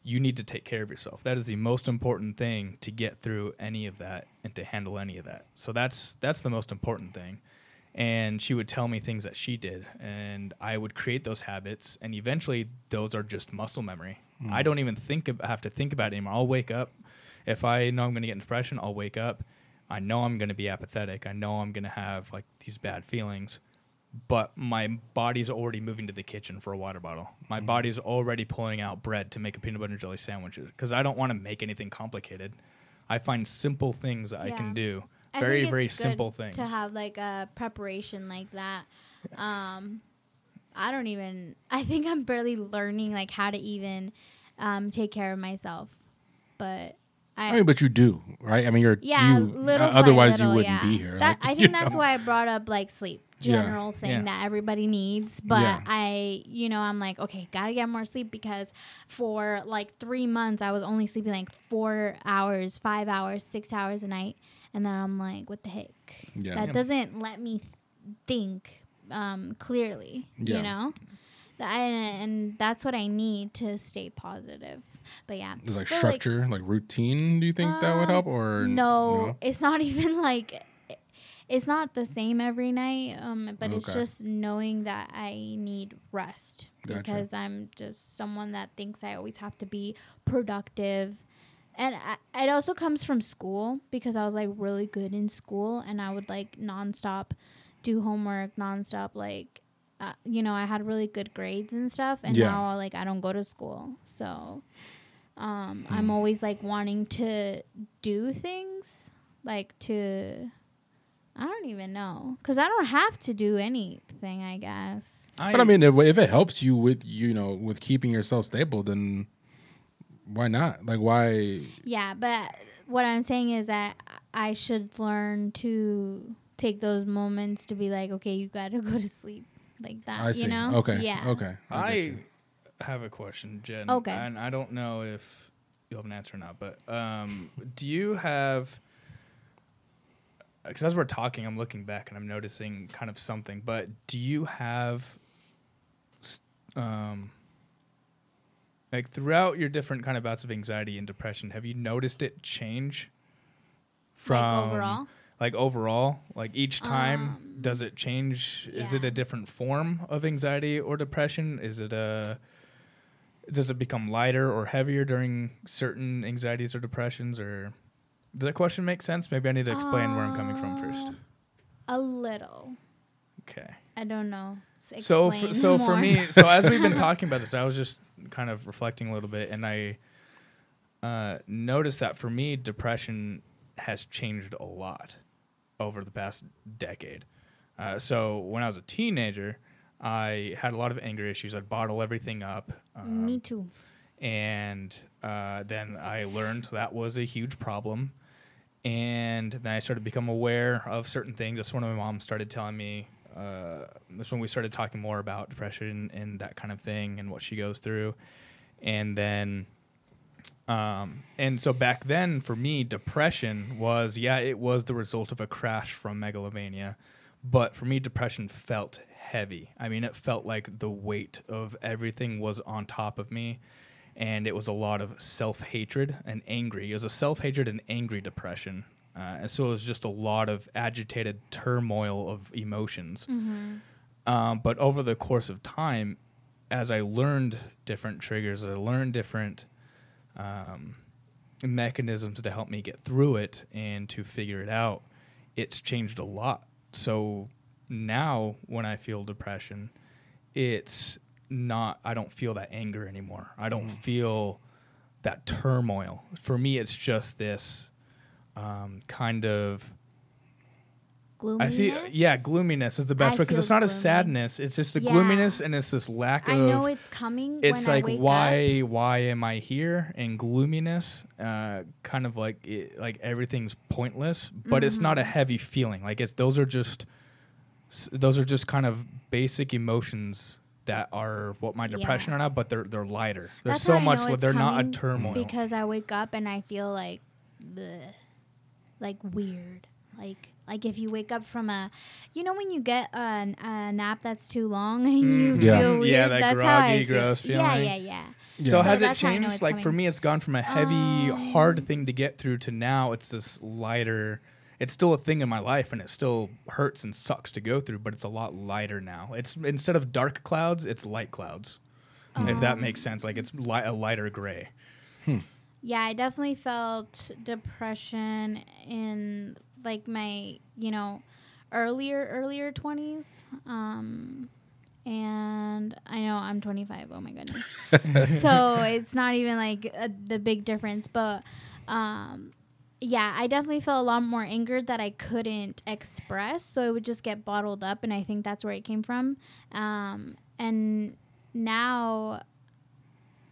[0.03, 1.23] you need to take care of yourself.
[1.23, 4.99] That is the most important thing to get through any of that and to handle
[4.99, 5.45] any of that.
[5.55, 7.39] So that's that's the most important thing.
[7.95, 11.95] And she would tell me things that she did, and I would create those habits,
[12.01, 14.19] and eventually those are just muscle memory.
[14.51, 16.33] I don't even think ab- have to think about it anymore.
[16.33, 16.91] I'll wake up
[17.45, 18.77] if I know I'm going to get in depression.
[18.81, 19.43] I'll wake up.
[19.89, 21.25] I know I'm going to be apathetic.
[21.27, 23.59] I know I'm going to have like these bad feelings
[24.27, 27.29] but my body's already moving to the kitchen for a water bottle.
[27.49, 27.65] My Mm-hmm.
[27.65, 31.01] body's already pulling out bread to make a peanut butter and jelly sandwich because I
[31.01, 32.53] don't want to make anything complicated.
[33.09, 35.05] I find simple things that I can do.
[35.33, 36.55] I very think very it's good simple things.
[36.57, 38.83] to have like a preparation like that.
[39.37, 40.01] Um,
[40.75, 41.55] I don't even.
[41.69, 44.11] I think I'm barely learning like how to even
[44.59, 45.89] um, take care of myself,
[46.57, 46.97] but
[47.37, 47.49] I.
[47.49, 48.65] I mean, but you do, right?
[48.65, 50.87] I mean, you're yeah, you, little uh, otherwise little, you wouldn't yeah.
[50.87, 51.19] be here.
[51.19, 51.99] That, like, I think that's know?
[51.99, 53.61] why I brought up like sleep, Yeah.
[53.63, 54.23] general thing Yeah.
[54.23, 55.39] that everybody needs.
[55.41, 55.81] But Yeah.
[55.85, 58.71] I, you know, I'm like, okay, gotta get more sleep because
[59.07, 64.03] for like three months I was only sleeping like four hours, five hours, six hours
[64.03, 64.37] a night,
[64.73, 65.91] and then I'm like, what the heck?
[66.35, 66.55] Yeah.
[66.55, 66.71] That Yeah.
[66.73, 67.71] doesn't let me th-
[68.27, 70.27] think um, clearly.
[70.37, 70.57] Yeah.
[70.57, 70.93] You know.
[71.57, 74.81] Th- And, and that's what I need to stay positive.
[75.27, 77.39] But yeah, Is like So, structure, like, routine.
[77.39, 80.63] Do you think that would um, help, or no, it's not even like
[81.49, 83.17] it's not the same every night.
[83.21, 86.99] Um, but it's just knowing that I need rest Gotcha.
[87.01, 89.95] because I'm just someone that thinks I always have to be
[90.25, 91.15] productive.
[91.75, 95.79] And I, it also comes from school because I was like really good in school
[95.79, 97.31] and I would like nonstop
[97.81, 99.61] do homework, nonstop like
[99.99, 102.49] uh, you know, I had really good grades and stuff, and Yeah.
[102.49, 104.61] now like I don't go to school, so
[105.37, 105.93] um, Hmm.
[105.93, 107.63] I'm always like wanting to
[108.01, 109.09] do things,
[109.43, 110.49] like to.
[111.35, 114.43] I don't even know because I don't have to do anything.
[114.43, 115.31] I guess.
[115.37, 118.83] But I mean, if, if it helps you with you know with keeping yourself stable,
[118.83, 119.27] then
[120.25, 120.85] why not?
[120.85, 121.61] Like why?
[121.83, 122.53] Yeah, but
[122.87, 123.95] what I'm saying is that
[124.33, 128.97] I should learn to take those moments to be like, okay, you got to go
[128.97, 129.45] to sleep
[129.81, 130.19] like that.
[130.21, 130.43] I see.
[130.43, 130.71] You know?
[130.77, 130.99] Okay.
[131.01, 131.23] Yeah.
[131.27, 131.45] Okay.
[131.45, 132.13] get I
[132.81, 133.89] have a question, Jen.
[133.89, 134.11] Okay.
[134.11, 135.49] And I don't know if
[135.89, 138.79] you'll have an answer or not, but um, do you have?
[140.65, 143.61] Because as we're talking, I'm looking back and I'm noticing kind of something.
[143.65, 145.17] But do you have,
[146.21, 146.39] s-
[146.77, 147.31] um,
[148.93, 152.41] like throughout your different kind of bouts of anxiety and depression, have you noticed it
[152.43, 153.11] change?
[154.15, 154.41] From.
[154.41, 155.07] Like overall?
[155.39, 158.69] like overall, like each time, Um, does it change?
[158.71, 161.59] Is it a different form of anxiety or depression?
[161.59, 162.39] Is it a
[163.51, 167.39] does it become lighter or heavier during certain anxieties or depressions?
[167.41, 167.73] Or
[168.37, 169.31] does that question make sense?
[169.31, 171.07] Maybe I need to explain where I'm coming from first.
[171.09, 171.13] Uh,
[171.89, 172.77] A little.
[173.41, 173.69] Okay.
[173.97, 174.59] I don't know.
[174.83, 177.77] So, explain f- so for me, so as we've been talking about this, I was
[177.77, 179.97] just kind of reflecting a little bit, and I
[181.01, 183.41] uh, noticed that for me, depression
[183.77, 185.15] has changed a lot
[185.79, 186.43] over the past
[186.77, 187.23] decade.
[187.79, 189.57] Uh, so when I was a teenager,
[190.01, 191.55] I had a lot of anger issues.
[191.55, 192.73] I'd bottle everything up.
[192.93, 193.69] Um, Me too.
[194.19, 198.11] and uh, then I learned that was a huge problem.
[198.83, 201.55] And then I started to become aware of certain things.
[201.57, 203.07] That's when my mom started telling me.
[203.35, 207.31] Uh, that's when we started talking more about depression and that kind of thing and
[207.31, 208.15] what she goes through.
[208.81, 209.65] And then,
[210.67, 215.41] um, and so back then for me, depression was yeah, it was the result of
[215.41, 216.97] a crash from megalomania.
[217.43, 219.71] But for me, depression felt heavy.
[219.77, 223.59] I mean, it felt like the weight of everything was on top of me
[224.15, 226.91] and it was a lot of self hatred and angry.
[226.91, 228.85] It was a self hatred and angry depression.
[229.15, 233.27] Uh, and so it was just a lot of agitated turmoil of emotions.
[234.25, 236.17] Um, but over the course of time,
[236.71, 239.65] as I learned different triggers, I learned different
[240.35, 240.95] um,
[241.63, 245.03] mechanisms to help me get through it and to figure it out,
[245.55, 246.63] it's changed a lot.
[246.93, 247.49] So
[247.89, 249.91] now when I feel depression,
[250.55, 253.51] it's not, I don't feel that anger anymore.
[253.57, 254.59] I don't feel
[255.21, 256.23] that turmoil.
[256.39, 257.89] For me, it's just this
[258.55, 259.91] um, kind of
[261.39, 261.75] I Gloominess.
[261.75, 264.61] feel yeah, gloominess is the best I way because it's not a sadness.
[264.61, 265.11] It's just a Yeah.
[265.11, 266.53] gloominess and it's this lack of.
[266.53, 267.59] I know it's coming.
[267.61, 268.89] it's when like I wake why Up.
[268.89, 270.13] why am I here?
[270.15, 275.31] And gloominess, uh, kind of like it, like everything's pointless, but it's not a Mm-hmm.
[275.31, 276.01] heavy feeling.
[276.01, 277.05] Like it's those are just
[278.13, 282.35] those are just kind of basic emotions that are what my depression Yeah.
[282.35, 283.49] are now, but they're they're lighter.
[283.65, 285.33] There's That's so much know li- it's they're not a turmoil.
[285.33, 287.19] because I wake up and I feel like,
[287.61, 287.99] bleh,
[289.03, 289.85] like weird,
[290.17, 291.91] like like if you wake up from a,
[292.33, 295.61] you know, when you get a, a nap that's too long and you Mm.
[295.61, 295.79] Yeah.
[295.79, 296.07] feel weird.
[296.07, 297.17] Yeah, that that's how I groggy, feel.
[297.19, 297.85] gross Yeah, feeling.
[297.85, 298.23] yeah, yeah.
[298.57, 298.63] Yeah.
[298.65, 299.53] So So has it that's how I know changed?
[299.55, 302.59] it's Like for me, it's gone from a heavy, Um, hard thing to get through
[302.59, 304.41] to now it's this lighter.
[304.79, 307.79] It's still a thing in my life, and it still hurts and sucks to go
[307.81, 309.31] through, but it's a lot lighter now.
[309.35, 311.79] It's instead of dark clouds, it's light clouds.
[312.35, 314.69] If that makes Um, sense, like it's li- a lighter gray.
[315.85, 321.21] Yeah, I definitely felt depression in like my, you know,
[321.73, 323.43] earlier earlier 20s.
[323.67, 324.47] Um
[325.05, 327.11] and I know I'm 25.
[327.11, 327.65] Oh my goodness.
[328.41, 331.43] so it's not even like a, the big difference, but
[331.89, 332.53] um
[333.01, 337.03] yeah, I definitely felt a lot more anger that I couldn't express, so it would
[337.03, 339.35] just get bottled up and I think that's where it came from.
[339.73, 341.17] Um and
[341.53, 342.43] now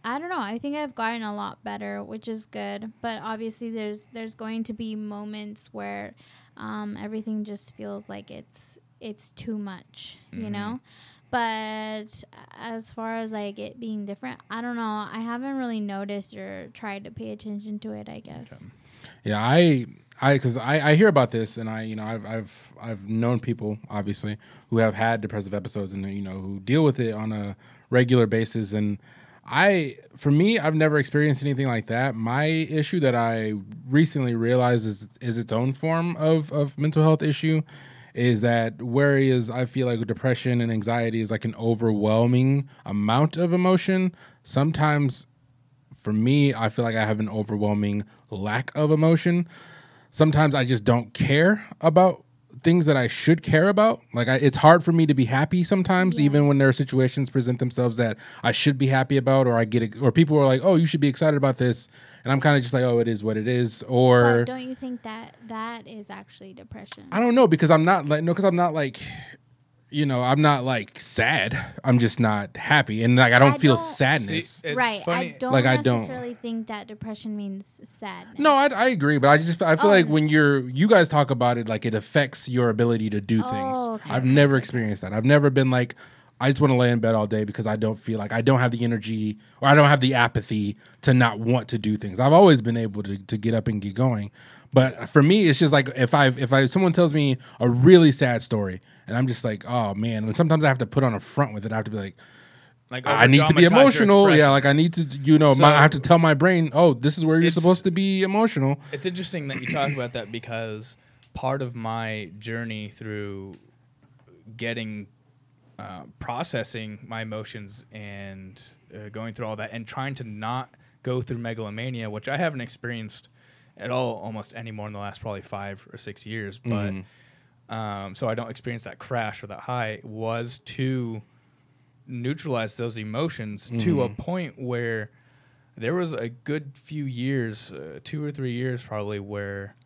[0.04, 0.40] I don't know.
[0.40, 2.92] I think I've gotten a lot better, which is good.
[3.00, 6.14] But obviously, there's there's going to be moments where
[6.56, 10.50] um, everything just feels like it's it's too much, you Mhm.
[10.50, 10.80] know.
[11.30, 12.24] But
[12.58, 15.08] as far as like it being different, I don't know.
[15.10, 18.08] I haven't really noticed or tried to pay attention to it.
[18.08, 18.52] I guess.
[18.52, 18.72] Okay.
[19.24, 19.86] Yeah, I,
[20.20, 23.40] I, because I, I hear about this, and I, you know, I've, I've, I've known
[23.40, 24.36] people obviously
[24.70, 27.56] who have had depressive episodes, and you know, who deal with it on a
[27.90, 28.72] regular basis.
[28.72, 28.98] And
[29.44, 32.14] I, for me, I've never experienced anything like that.
[32.14, 33.54] My issue that I
[33.88, 37.62] recently realized is is its own form of of mental health issue.
[38.14, 43.54] Is that whereas I feel like depression and anxiety is like an overwhelming amount of
[43.54, 45.26] emotion, sometimes
[46.02, 49.48] for me, I feel like I have an overwhelming lack of emotion.
[50.10, 52.24] Sometimes I just don't care about
[52.62, 54.02] things that I should care about.
[54.12, 56.26] Like I, it's hard for me to be happy sometimes, Yeah.
[56.26, 59.64] even when there are situations present themselves that I should be happy about, or I
[59.64, 61.88] get, or people are like, "Oh, you should be excited about this,"
[62.24, 64.62] and I'm kind of just like, "Oh, it is what it is," or But don't
[64.68, 67.04] you think that that is actually depression?
[67.10, 69.00] I don't know because I'm not like no because I'm not like
[69.92, 71.58] you know, I'm not like sad.
[71.84, 74.60] I'm just not happy, and like I don't I feel don't- sadness.
[74.64, 75.02] See, right.
[75.04, 78.38] funny- I don't Like, I don't- necessarily think that depression means sadness.
[78.38, 80.14] no, I, I agree, but I just I feel Oh, like no.
[80.14, 83.50] when you're you guys talk about it, like it affects your ability to do oh,
[83.50, 83.78] things.
[83.80, 85.12] Oh, okay, I've okay, never okay, experienced that.
[85.12, 85.94] I've never been like
[86.40, 88.40] I just want to lay in bed all day because I don't feel like I
[88.42, 91.96] don't have the energy or I don't have the apathy to not want to do
[91.96, 92.18] things.
[92.18, 94.30] I've always been able to to get up and get going.
[94.72, 98.10] But for me, it's just like if I if I someone tells me a really
[98.12, 101.14] sad story and I'm just like, oh man, and sometimes I have to put on
[101.14, 101.72] a front with it.
[101.72, 102.16] I have to be like,
[102.90, 104.34] Like I need to be emotional.
[104.34, 106.94] Yeah, like I need to, you know, my, I have to tell my brain, oh,
[106.94, 108.80] this is where you're supposed to be emotional.
[108.92, 110.96] It's interesting that you talk about that because
[111.34, 113.54] part of my journey through
[114.56, 115.06] getting
[115.78, 118.62] uh, processing my emotions and
[118.94, 120.70] uh, going through all that and trying to not
[121.02, 123.28] go through megalomania, which I haven't experienced
[123.76, 126.92] at all almost anymore in the last probably five or six years, but
[127.74, 131.22] um, so I don't experience that crash or that high, was to
[132.06, 135.10] neutralize those emotions to a point where
[135.76, 139.76] there was a good few years, uh, two or three years probably, where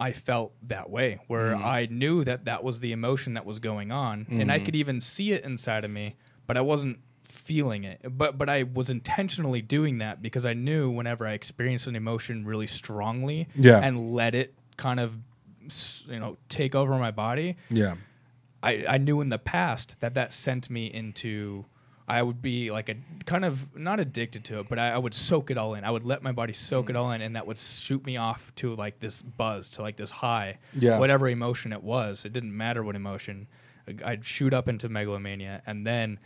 [0.00, 3.92] I felt that way, where I knew that that was the emotion that was going
[3.92, 6.16] on, and I could even see it inside of me,
[6.46, 6.98] but I wasn't
[7.28, 8.00] feeling it.
[8.10, 12.44] But but I was intentionally doing that because I knew whenever I experienced an emotion
[12.44, 13.78] really strongly, Yeah.
[13.78, 15.18] and let it kind of
[16.08, 17.96] you know take over my body, Yeah.
[18.62, 21.66] I, I knew in the past that that sent me into
[22.08, 25.12] I would be like a kind of not addicted to it, but I, I would
[25.12, 25.84] soak it all in.
[25.84, 26.98] I would let my body soak it mm.
[26.98, 30.10] all in, and that would shoot me off to like this buzz, to like this
[30.10, 30.98] high, Yeah.
[30.98, 32.24] whatever emotion it was.
[32.24, 33.46] It didn't matter what emotion.
[34.02, 36.18] I'd shoot up into megalomania, and then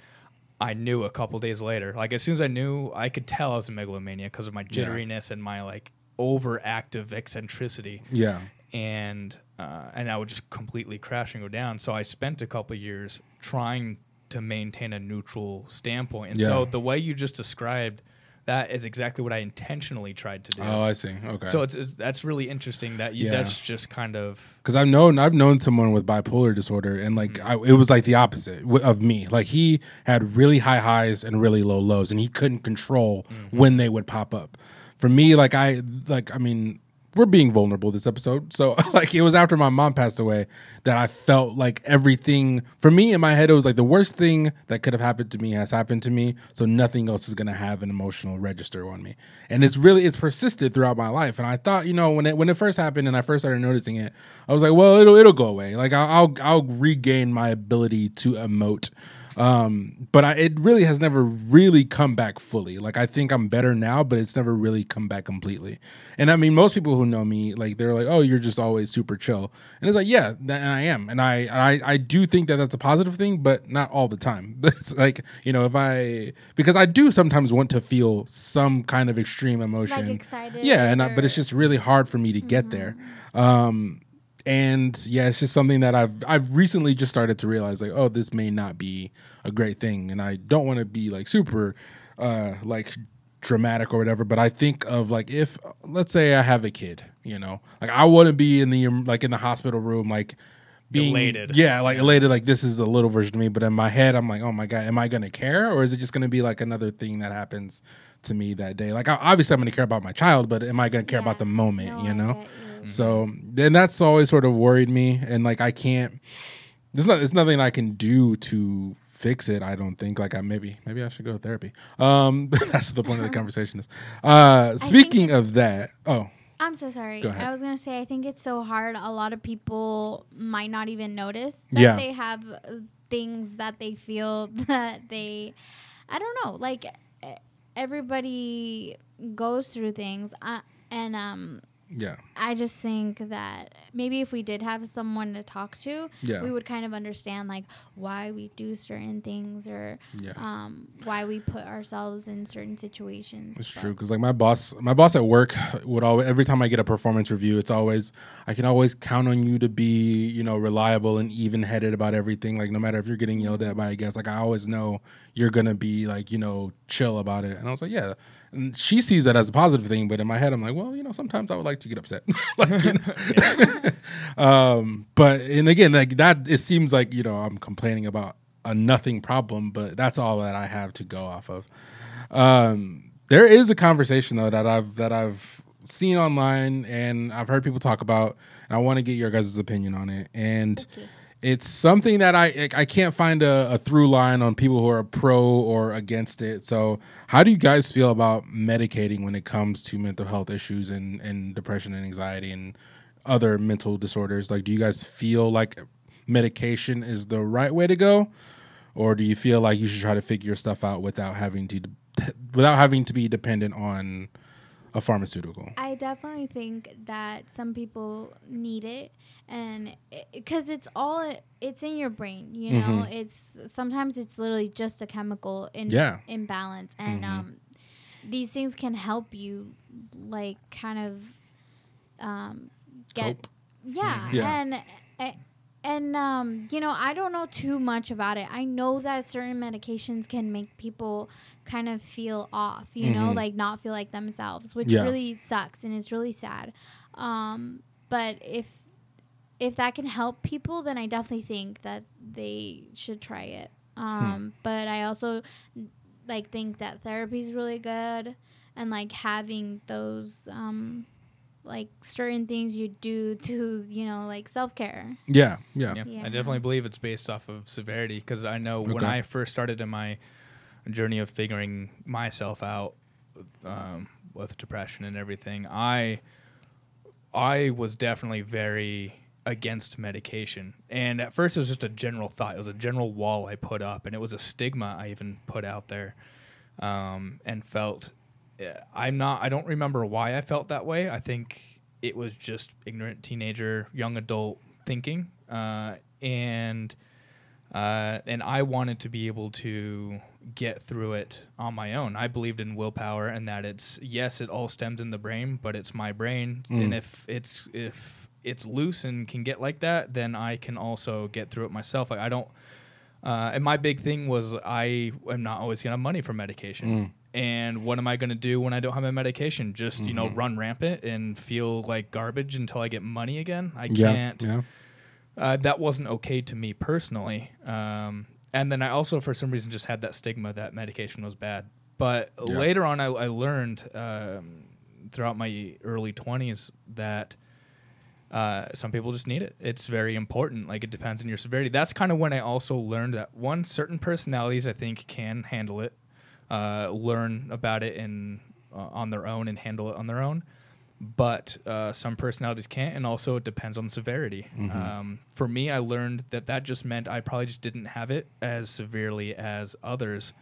[0.63, 1.93] I knew a couple days later.
[1.97, 4.55] Like as soon as I knew, I could tell I was in megalomania because of
[4.55, 4.85] my Yeah.
[4.87, 8.41] jitteriness and my like overactive eccentricity Yeah.
[8.73, 11.79] and uh, and I would just completely crash and go down.
[11.79, 13.99] So I spent a couple years trying
[14.31, 16.33] to maintain a neutral standpoint.
[16.33, 18.03] And so the way you just described
[18.47, 20.63] that is exactly what I intentionally tried to do.
[20.63, 21.15] Oh, I see.
[21.25, 21.47] Okay.
[21.47, 23.31] so it's, it's that's really interesting that you, Yeah.
[23.33, 27.35] that's just kind of because I've known I've known someone with bipolar disorder, and like
[27.35, 27.45] Mm.
[27.45, 29.27] I, it was like the opposite of me.
[29.29, 33.57] Like he had really high highs and really low lows, and he couldn't control Mm-hmm.
[33.57, 34.59] when they would pop up.
[34.99, 36.81] For me, like I like I mean.
[37.15, 38.53] We're being vulnerable this episode.
[38.53, 40.47] So like it was after my mom passed away
[40.85, 44.15] that I felt like everything for me in my head it was like the worst
[44.15, 46.35] thing that could have happened to me has happened to me.
[46.53, 49.17] So nothing else is gonna have an emotional register on me.
[49.51, 51.39] And it's really it's persisted throughout my life.
[51.39, 53.61] And I thought, you know, when it when it first happened and I first started
[53.61, 54.13] noticing it,
[54.49, 55.77] I was like, well, it'll it'll go away.
[55.77, 58.91] Like I'll I'll, I'll regain my ability to emote.
[59.37, 62.79] Um, but I, it really has never really come back fully.
[62.79, 65.79] Like I think I'm better now, but it's never really come back completely.
[66.19, 68.91] And I mean, most people who know me, like they're like, "Oh, you're just always
[68.91, 72.49] super chill," and it's like, yeah, and I am, and I, I, I do think
[72.49, 74.61] that that's a positive thing, but not all the time.
[74.83, 79.09] It's like, you know, if I because I do sometimes want to feel some kind
[79.09, 82.41] of extreme emotion, excited yeah, and I, but it's just really hard for me to
[82.41, 82.97] get there.
[83.35, 84.01] Um,
[84.47, 88.09] and yeah, it's just something that I've I've recently just started to realize like, oh,
[88.09, 89.13] this may not be
[89.45, 91.75] a great thing, and I don't want to be like super,
[92.19, 92.95] uh, like
[93.41, 94.25] dramatic or whatever.
[94.25, 97.91] But I think of like if let's say I have a kid, you know, like
[97.91, 100.35] I wouldn't be in the um, like in the hospital room, like
[100.91, 101.57] being Elated.
[101.57, 103.49] yeah, like elated, like this is a little version of me.
[103.49, 105.93] But in my head, I'm like, oh my god, am I gonna care, or is
[105.93, 107.83] it just gonna be like another thing that happens
[108.25, 108.93] to me that day?
[108.93, 111.47] Like obviously, I'm gonna care about my child, but am I gonna care about the
[111.47, 111.89] moment?
[111.89, 112.35] No, you I know.
[112.35, 112.49] get
[112.83, 112.89] you.
[112.89, 116.21] So then that's always sort of worried me, and like I can't.
[116.95, 117.17] There's not.
[117.19, 119.63] There's nothing I can do to fix it.
[119.63, 120.19] I don't think.
[120.19, 121.73] Like I maybe maybe I should go to therapy.
[121.99, 123.89] Um, that's the point of the conversation is.
[124.23, 126.29] Uh, speaking of that, oh
[126.61, 127.21] I'm so sorry.
[127.23, 127.43] Go ahead.
[127.47, 128.97] I was gonna say I think it's so hard.
[128.99, 131.97] A lot of people might not even notice that Yeah.
[131.97, 132.43] they have
[133.11, 135.55] things that they feel that they.
[136.09, 136.53] I don't know.
[136.53, 136.85] Like
[137.77, 138.97] everybody
[139.35, 140.61] goes through things, uh,
[140.91, 141.63] and um,
[141.95, 146.43] yeah, I just think that maybe if we did have someone to talk to, Yeah.
[146.43, 147.65] we would kind of understand like
[147.95, 150.33] why we do certain things or Yeah.
[150.37, 153.57] um, why we put ourselves in certain situations.
[153.61, 156.63] It's But- true because like my boss, my boss at work would always every time
[156.63, 158.13] I get a performance review, it's always
[158.47, 162.15] I can always count on you to be you know reliable and even headed about
[162.15, 162.59] everything.
[162.59, 165.01] Like no matter if you're getting yelled at by a guest, like I always know
[165.35, 167.57] you're gonna be like you know chill about it.
[167.59, 168.15] And I was like, yeah.
[168.53, 170.95] And she sees that as a positive thing, but in my head, I'm like, well,
[170.95, 172.23] you know, sometimes I would like to get upset.
[172.59, 173.91] like, know?
[174.37, 178.75] um, but and again, like that, it seems like you know I'm complaining about a
[178.75, 181.69] nothing problem, but that's all that I have to go off of.
[182.31, 187.65] Um, there is a conversation though that I've that I've seen online and I've heard
[187.65, 188.37] people talk about,
[188.69, 190.29] and I want to get your guys' opinion on it.
[190.35, 191.09] And Okay.
[191.43, 195.03] It's something that I I can't find a, a through line on people who are
[195.03, 196.65] pro or against it.
[196.65, 200.89] So, how do you guys feel about medicating when it comes to mental health issues
[200.91, 202.79] and and depression and anxiety and
[203.27, 204.51] other mental disorders?
[204.51, 205.81] Like, do you guys feel like
[206.29, 208.29] medication is the right way to go,
[208.95, 211.81] or do you feel like you should try to figure stuff out without having to
[212.55, 214.29] without having to be dependent on
[214.95, 215.69] a pharmaceutical?
[215.77, 219.13] I definitely think that some people need it
[219.49, 219.97] and
[220.33, 223.13] because it's all it's in your brain you know mm-hmm.
[223.13, 226.19] it's sometimes it's literally just a chemical in, yeah.
[226.29, 227.41] imbalance and mm-hmm.
[227.41, 227.57] um,
[228.29, 229.75] these things can help you
[230.29, 231.23] like kind of
[232.21, 232.71] um,
[233.15, 233.49] get Cope.
[233.85, 234.61] yeah, yeah.
[234.61, 234.83] and
[235.85, 239.59] and um, you know i don't know too much about it i know that certain
[239.61, 241.29] medications can make people
[241.65, 243.27] kind of feel off you mm-hmm.
[243.27, 245.03] know like not feel like themselves which yeah.
[245.03, 246.73] really sucks and it's really sad
[247.15, 248.67] um, but if
[249.63, 253.71] if that can help people, then I definitely think that they should try it.
[253.97, 254.03] Hmm.
[254.03, 254.49] Um, hmm.
[254.63, 255.43] But I also
[256.27, 258.35] like think that therapy is really good,
[258.75, 261.07] and like having those um,
[261.65, 265.17] like certain things you do to you know like self care.
[265.27, 268.93] Yeah, yeah, yeah, I definitely believe it's based off of severity because I know okay.
[268.93, 270.19] when I first started in my
[270.91, 272.95] journey of figuring myself out
[273.65, 276.21] um, with depression and everything, I
[277.33, 280.75] I was definitely very against medication.
[280.89, 282.55] And at first, it was just a general thought.
[282.55, 285.39] It was a general wall I put up, and it was a stigma I even
[285.47, 286.15] put out there,
[286.79, 288.13] um, and felt.
[288.95, 289.43] I'm not.
[289.43, 291.11] I don't remember why I felt that way.
[291.11, 296.95] I think it was just ignorant teenager, young adult thinking, uh, and
[297.75, 300.21] uh, and I wanted to be able to
[300.55, 302.17] get through it on my own.
[302.17, 305.77] I believed in willpower and that it's yes, it all stems in the brain, but
[305.77, 306.83] it's my brain, mm.
[306.85, 311.29] and if it's if it's loose and can get like that, then I can also
[311.29, 312.11] get through it myself.
[312.11, 312.49] Like I don't.
[313.23, 316.89] Uh, and my big thing was I am not always gonna have money for medication.
[316.89, 317.11] Mm.
[317.35, 319.73] And what am I gonna do when I don't have my medication?
[319.75, 320.09] Just mm-hmm.
[320.09, 320.39] you know mm-hmm.
[320.39, 323.73] run rampant and feel like garbage until I get money again.
[323.77, 324.43] I yeah, can't.
[324.43, 324.63] Yeah.
[325.37, 327.51] Uh, that wasn't okay to me personally.
[327.65, 331.35] Um, and then I also, for some reason, just had that stigma that medication was
[331.35, 331.71] bad.
[331.97, 332.59] But yeah.
[332.59, 334.65] later on, I, I learned um,
[335.11, 337.37] throughout my early 20s that
[338.31, 339.55] uh, some people just need it.
[339.61, 340.69] It's very important.
[340.69, 341.71] Like it depends on your severity.
[341.71, 345.81] That's kind of when I also learned that one certain personalities I think can handle
[345.81, 345.93] it,
[346.53, 348.41] uh, learn about it in
[348.73, 350.45] uh, on their own and handle it on their own.
[351.01, 354.47] But uh, some personalities can't, and also it depends on the severity.
[354.57, 354.71] Mm-hmm.
[354.71, 358.29] Um, for me, I learned that that just meant I probably just didn't have it
[358.41, 360.33] as severely as others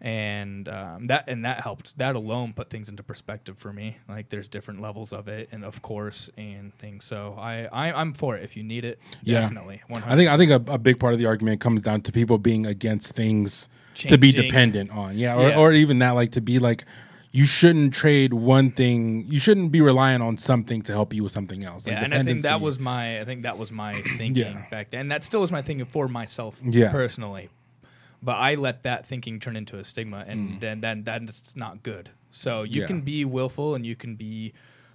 [0.00, 1.96] and um, that and that helped.
[1.98, 3.98] That alone put things into perspective for me.
[4.08, 7.04] Like there's different levels of it, and of course, and things.
[7.04, 8.44] So I, I am for it.
[8.44, 9.40] If you need it, yeah.
[9.40, 9.82] definitely.
[9.90, 10.06] 100%.
[10.06, 12.38] I think I think a, a, big part of the argument comes down to people
[12.38, 13.68] being against things
[13.98, 14.16] Changing.
[14.16, 15.18] to be dependent on.
[15.18, 15.58] Yeah, or, yeah.
[15.58, 16.84] or even that like to be like.
[17.30, 19.26] You shouldn't trade one thing.
[19.28, 21.86] You shouldn't be relying on something to help you with something else.
[21.86, 23.20] Like yeah, and I think that was my.
[23.20, 24.64] I think that was my thinking yeah.
[24.70, 25.02] back then.
[25.02, 26.90] And That still is my thinking for myself yeah.
[26.90, 27.50] personally
[28.22, 30.60] but I let that thinking turn into a stigma, and mm.
[30.60, 32.10] then then that's not good.
[32.30, 32.86] So you yeah.
[32.86, 34.52] can be willful and you can be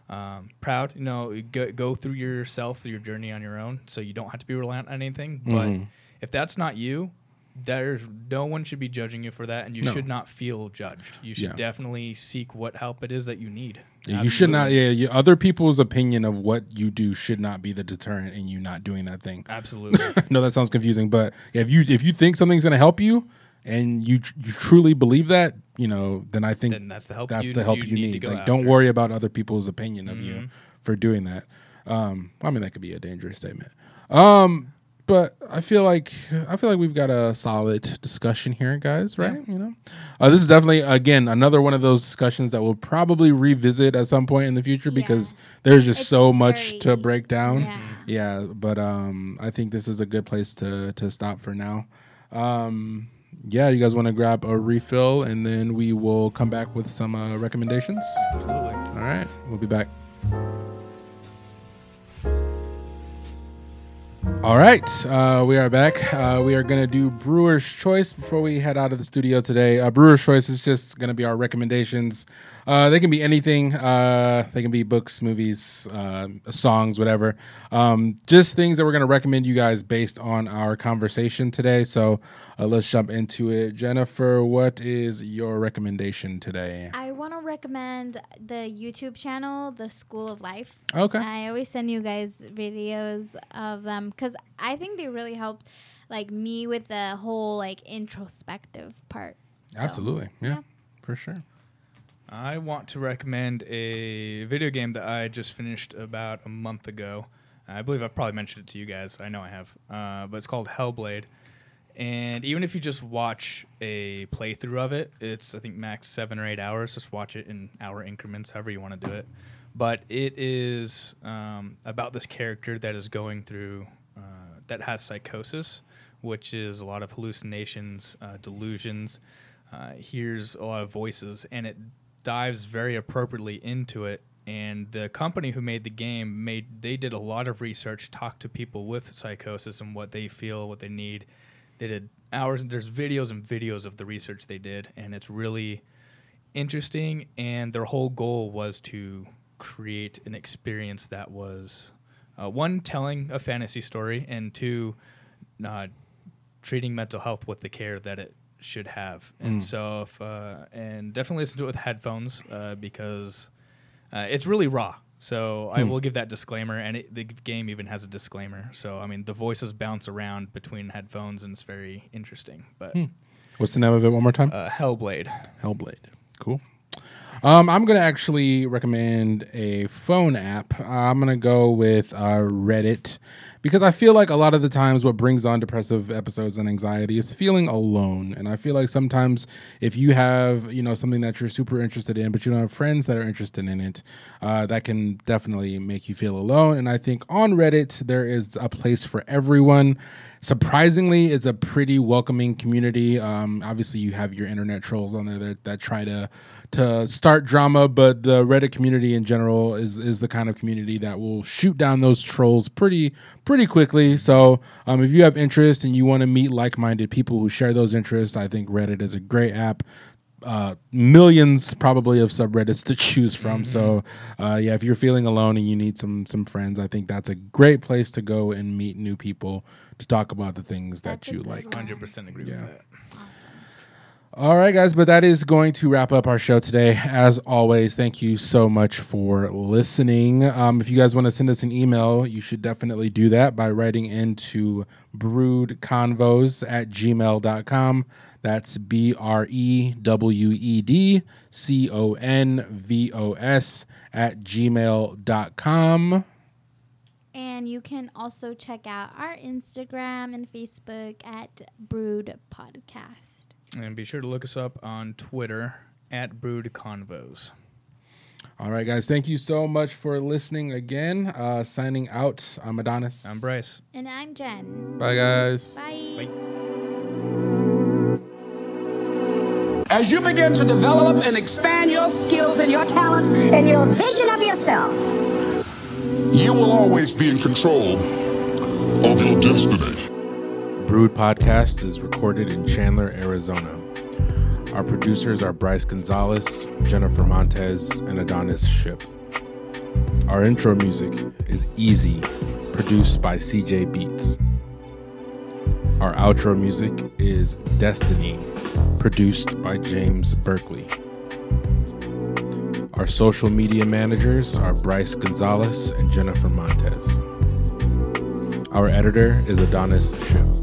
[0.09, 0.93] um, proud.
[0.95, 4.39] You know, go, go through yourself, your journey on your own, so you don't have
[4.39, 5.41] to be reliant on anything.
[5.45, 5.53] Mm.
[5.53, 5.83] But mm-hmm.
[6.21, 7.11] if that's not you,
[7.55, 9.93] there's no one should be judging you for that, and you no.
[9.93, 11.19] should not feel judged.
[11.21, 11.55] You should yeah.
[11.55, 13.79] definitely seek what help it is that you need.
[14.05, 14.71] Yeah, you should not.
[14.71, 18.47] Yeah, you, other people's opinion of what you do should not be the deterrent in
[18.47, 19.45] you not doing that thing.
[19.47, 20.03] Absolutely.
[20.29, 23.29] no, that sounds confusing, but if you if you think something's going to help you,
[23.65, 27.29] and you you truly believe that, you know, then I think then that's the help.
[27.29, 28.23] That's you, the help you, you need.
[28.23, 30.25] Like, don't worry about other people's opinion of mm-hmm.
[30.25, 30.49] you
[30.81, 31.45] for doing that.
[31.85, 33.71] Um, I mean, that could be a dangerous statement.
[34.09, 34.72] Um,
[35.05, 36.13] but I feel like
[36.47, 39.17] I feel like we've got a solid discussion here, guys.
[39.17, 39.33] Right?
[39.33, 39.53] Yeah.
[39.53, 39.73] You know,
[40.19, 44.07] uh, this is definitely again another one of those discussions that we'll probably revisit at
[44.07, 44.95] some point in the future yeah.
[44.95, 47.61] because there's just it's so much to break down.
[47.61, 47.79] Yeah.
[48.05, 48.39] yeah.
[48.41, 51.85] but um, I think this is a good place to to stop for now.
[52.31, 53.09] Um,
[53.47, 56.89] yeah, you guys want to grab a refill and then we will come back with
[56.89, 58.03] some uh, recommendations.
[58.33, 58.73] Absolutely.
[58.73, 59.87] All right, we'll be back.
[64.25, 66.13] All right, uh, we are back.
[66.13, 69.41] Uh, we are going to do Brewer's Choice before we head out of the studio
[69.41, 69.81] today.
[69.81, 72.25] Uh, Brewer's Choice is just going to be our recommendations.
[72.65, 73.73] Uh, they can be anything.
[73.73, 77.35] Uh, they can be books, movies, uh, songs, whatever.
[77.71, 81.83] Um, just things that we're going to recommend you guys based on our conversation today.
[81.83, 82.19] So
[82.57, 83.75] let's jump into it.
[83.75, 86.91] Jennifer, what is your recommendation today?
[86.93, 90.79] I want to recommend the YouTube channel, The School of Life.
[90.95, 91.19] Okay.
[91.19, 95.67] I always send you guys videos of them because I think they really helped,
[96.09, 99.35] like me with the whole like introspective part.
[99.75, 100.29] So, Absolutely.
[100.41, 100.59] Yeah, yeah.
[101.01, 101.43] For sure.
[102.33, 107.27] I want to recommend a video game that I just finished about a month ago.
[107.67, 109.19] I believe I've probably mentioned it to you guys.
[109.19, 109.77] I know I have.
[109.87, 111.25] Uh, but it's called Hellblade.
[111.95, 116.39] And even if you just watch a playthrough of it, it's, I think, max seven
[116.39, 116.95] or eight hours.
[116.95, 119.27] Just watch it in hour increments, however you want to do it.
[119.75, 123.85] But it is um, about this character that is going through,
[124.17, 124.21] uh,
[124.65, 125.83] that has psychosis,
[126.21, 129.19] which is a lot of hallucinations, uh, delusions,
[129.71, 131.77] uh, hears a lot of voices, and it
[132.23, 134.23] dives very appropriately into it.
[134.45, 138.41] And the company who made the game made they did a lot of research, talked
[138.41, 141.25] to people with psychosis and what they feel, what they need.
[141.77, 145.81] They did hours there's videos and videos of the research they did, and it's really
[146.53, 147.27] interesting.
[147.37, 149.25] And their whole goal was to
[149.59, 151.91] create an experience that was
[152.41, 154.95] uh, one telling a fantasy story, and two
[155.65, 155.87] uh,
[156.61, 159.31] treating mental health with the care that it should have.
[159.39, 163.49] And so, if, uh, and definitely listen to it with headphones uh, because
[164.11, 164.95] uh, it's really raw.
[165.19, 168.69] So I will give that disclaimer, and it, the game even has a disclaimer.
[168.73, 172.65] So I mean, the voices bounce around between headphones, and it's very interesting.
[172.77, 172.93] But
[173.57, 174.09] What's the name of it?
[174.09, 174.49] One more time.
[174.51, 175.29] uh, Hellblade,
[175.61, 175.95] Hellblade.
[176.39, 176.59] Cool.
[177.41, 180.77] Um, I'm gonna actually recommend a phone app.
[180.79, 183.19] I'm gonna go with uh, Reddit
[183.63, 186.67] because I feel like a lot of the times what brings on depressive episodes and
[186.67, 188.35] anxiety is feeling alone.
[188.37, 189.47] And I feel like sometimes
[189.79, 192.73] if you have you know something that you're super interested in, but you don't have
[192.73, 194.03] friends that are interested in it,
[194.41, 196.77] uh, that can definitely make you feel alone.
[196.77, 199.97] And I think on Reddit there is a place for everyone
[200.41, 205.37] surprisingly it's a pretty welcoming community um, obviously you have your internet trolls on there
[205.37, 206.29] that, that try to
[206.73, 210.97] to start drama but the reddit community in general is is the kind of community
[210.97, 213.13] that will shoot down those trolls pretty
[213.45, 217.39] pretty quickly so um, if you have interest and you want to meet like-minded people
[217.39, 219.83] who share those interests i think reddit is a great app
[220.45, 223.63] uh, millions probably of subreddits to choose from.
[223.63, 224.03] So,
[224.37, 227.29] uh, yeah, if you're feeling alone and you need some some friends, I think that's
[227.29, 229.63] a great place to go and meet new people
[229.99, 231.73] to talk about the things That's that you like.
[231.73, 232.61] hundred percent agree Yeah.
[232.63, 232.81] with that.
[234.35, 236.99] All right, guys, but that is going to wrap up our show today.
[237.03, 240.43] As always, thank you so much for listening.
[240.43, 243.55] Um, if you guys want to send us an email, you should definitely do that
[243.55, 248.05] by writing into brewedconvos at gmail.com.
[248.41, 251.21] That's B R E W E D
[251.51, 256.25] C O N V O S at gmail.com.
[257.35, 263.32] And you can also check out our Instagram and Facebook at Brewed Podcast.
[263.77, 265.75] And be sure to look us up on Twitter
[266.11, 267.51] at Brewed Convos.
[268.59, 271.27] All right, guys, thank you so much for listening again.
[271.27, 273.25] Uh, signing out, I'm Adonis.
[273.25, 273.81] I'm Bryce.
[273.93, 274.97] And I'm Jen.
[274.99, 275.65] Bye, guys.
[275.73, 276.27] Bye.
[279.89, 284.29] As you begin to develop and expand your skills and your talents, and your vision
[284.29, 284.93] of yourself.
[286.33, 287.97] You will always be in control
[289.05, 290.02] of your destiny.
[290.87, 293.79] Brewed Podcast is recorded in Chandler, Arizona.
[294.73, 299.01] Our producers are Bryce Gonzalez, Jennifer Montez, and Adonis Ship.
[300.27, 301.13] Our intro music
[301.47, 302.19] is Easy,
[302.73, 304.37] produced by CJ Beats.
[306.01, 308.37] Our outro music is Destiny,
[308.99, 310.87] produced by James Berkeley.
[312.93, 317.07] Our social media managers are Bryce Gonzalez and Jennifer Montez.
[318.71, 320.62] Our editor is Adonis Ship.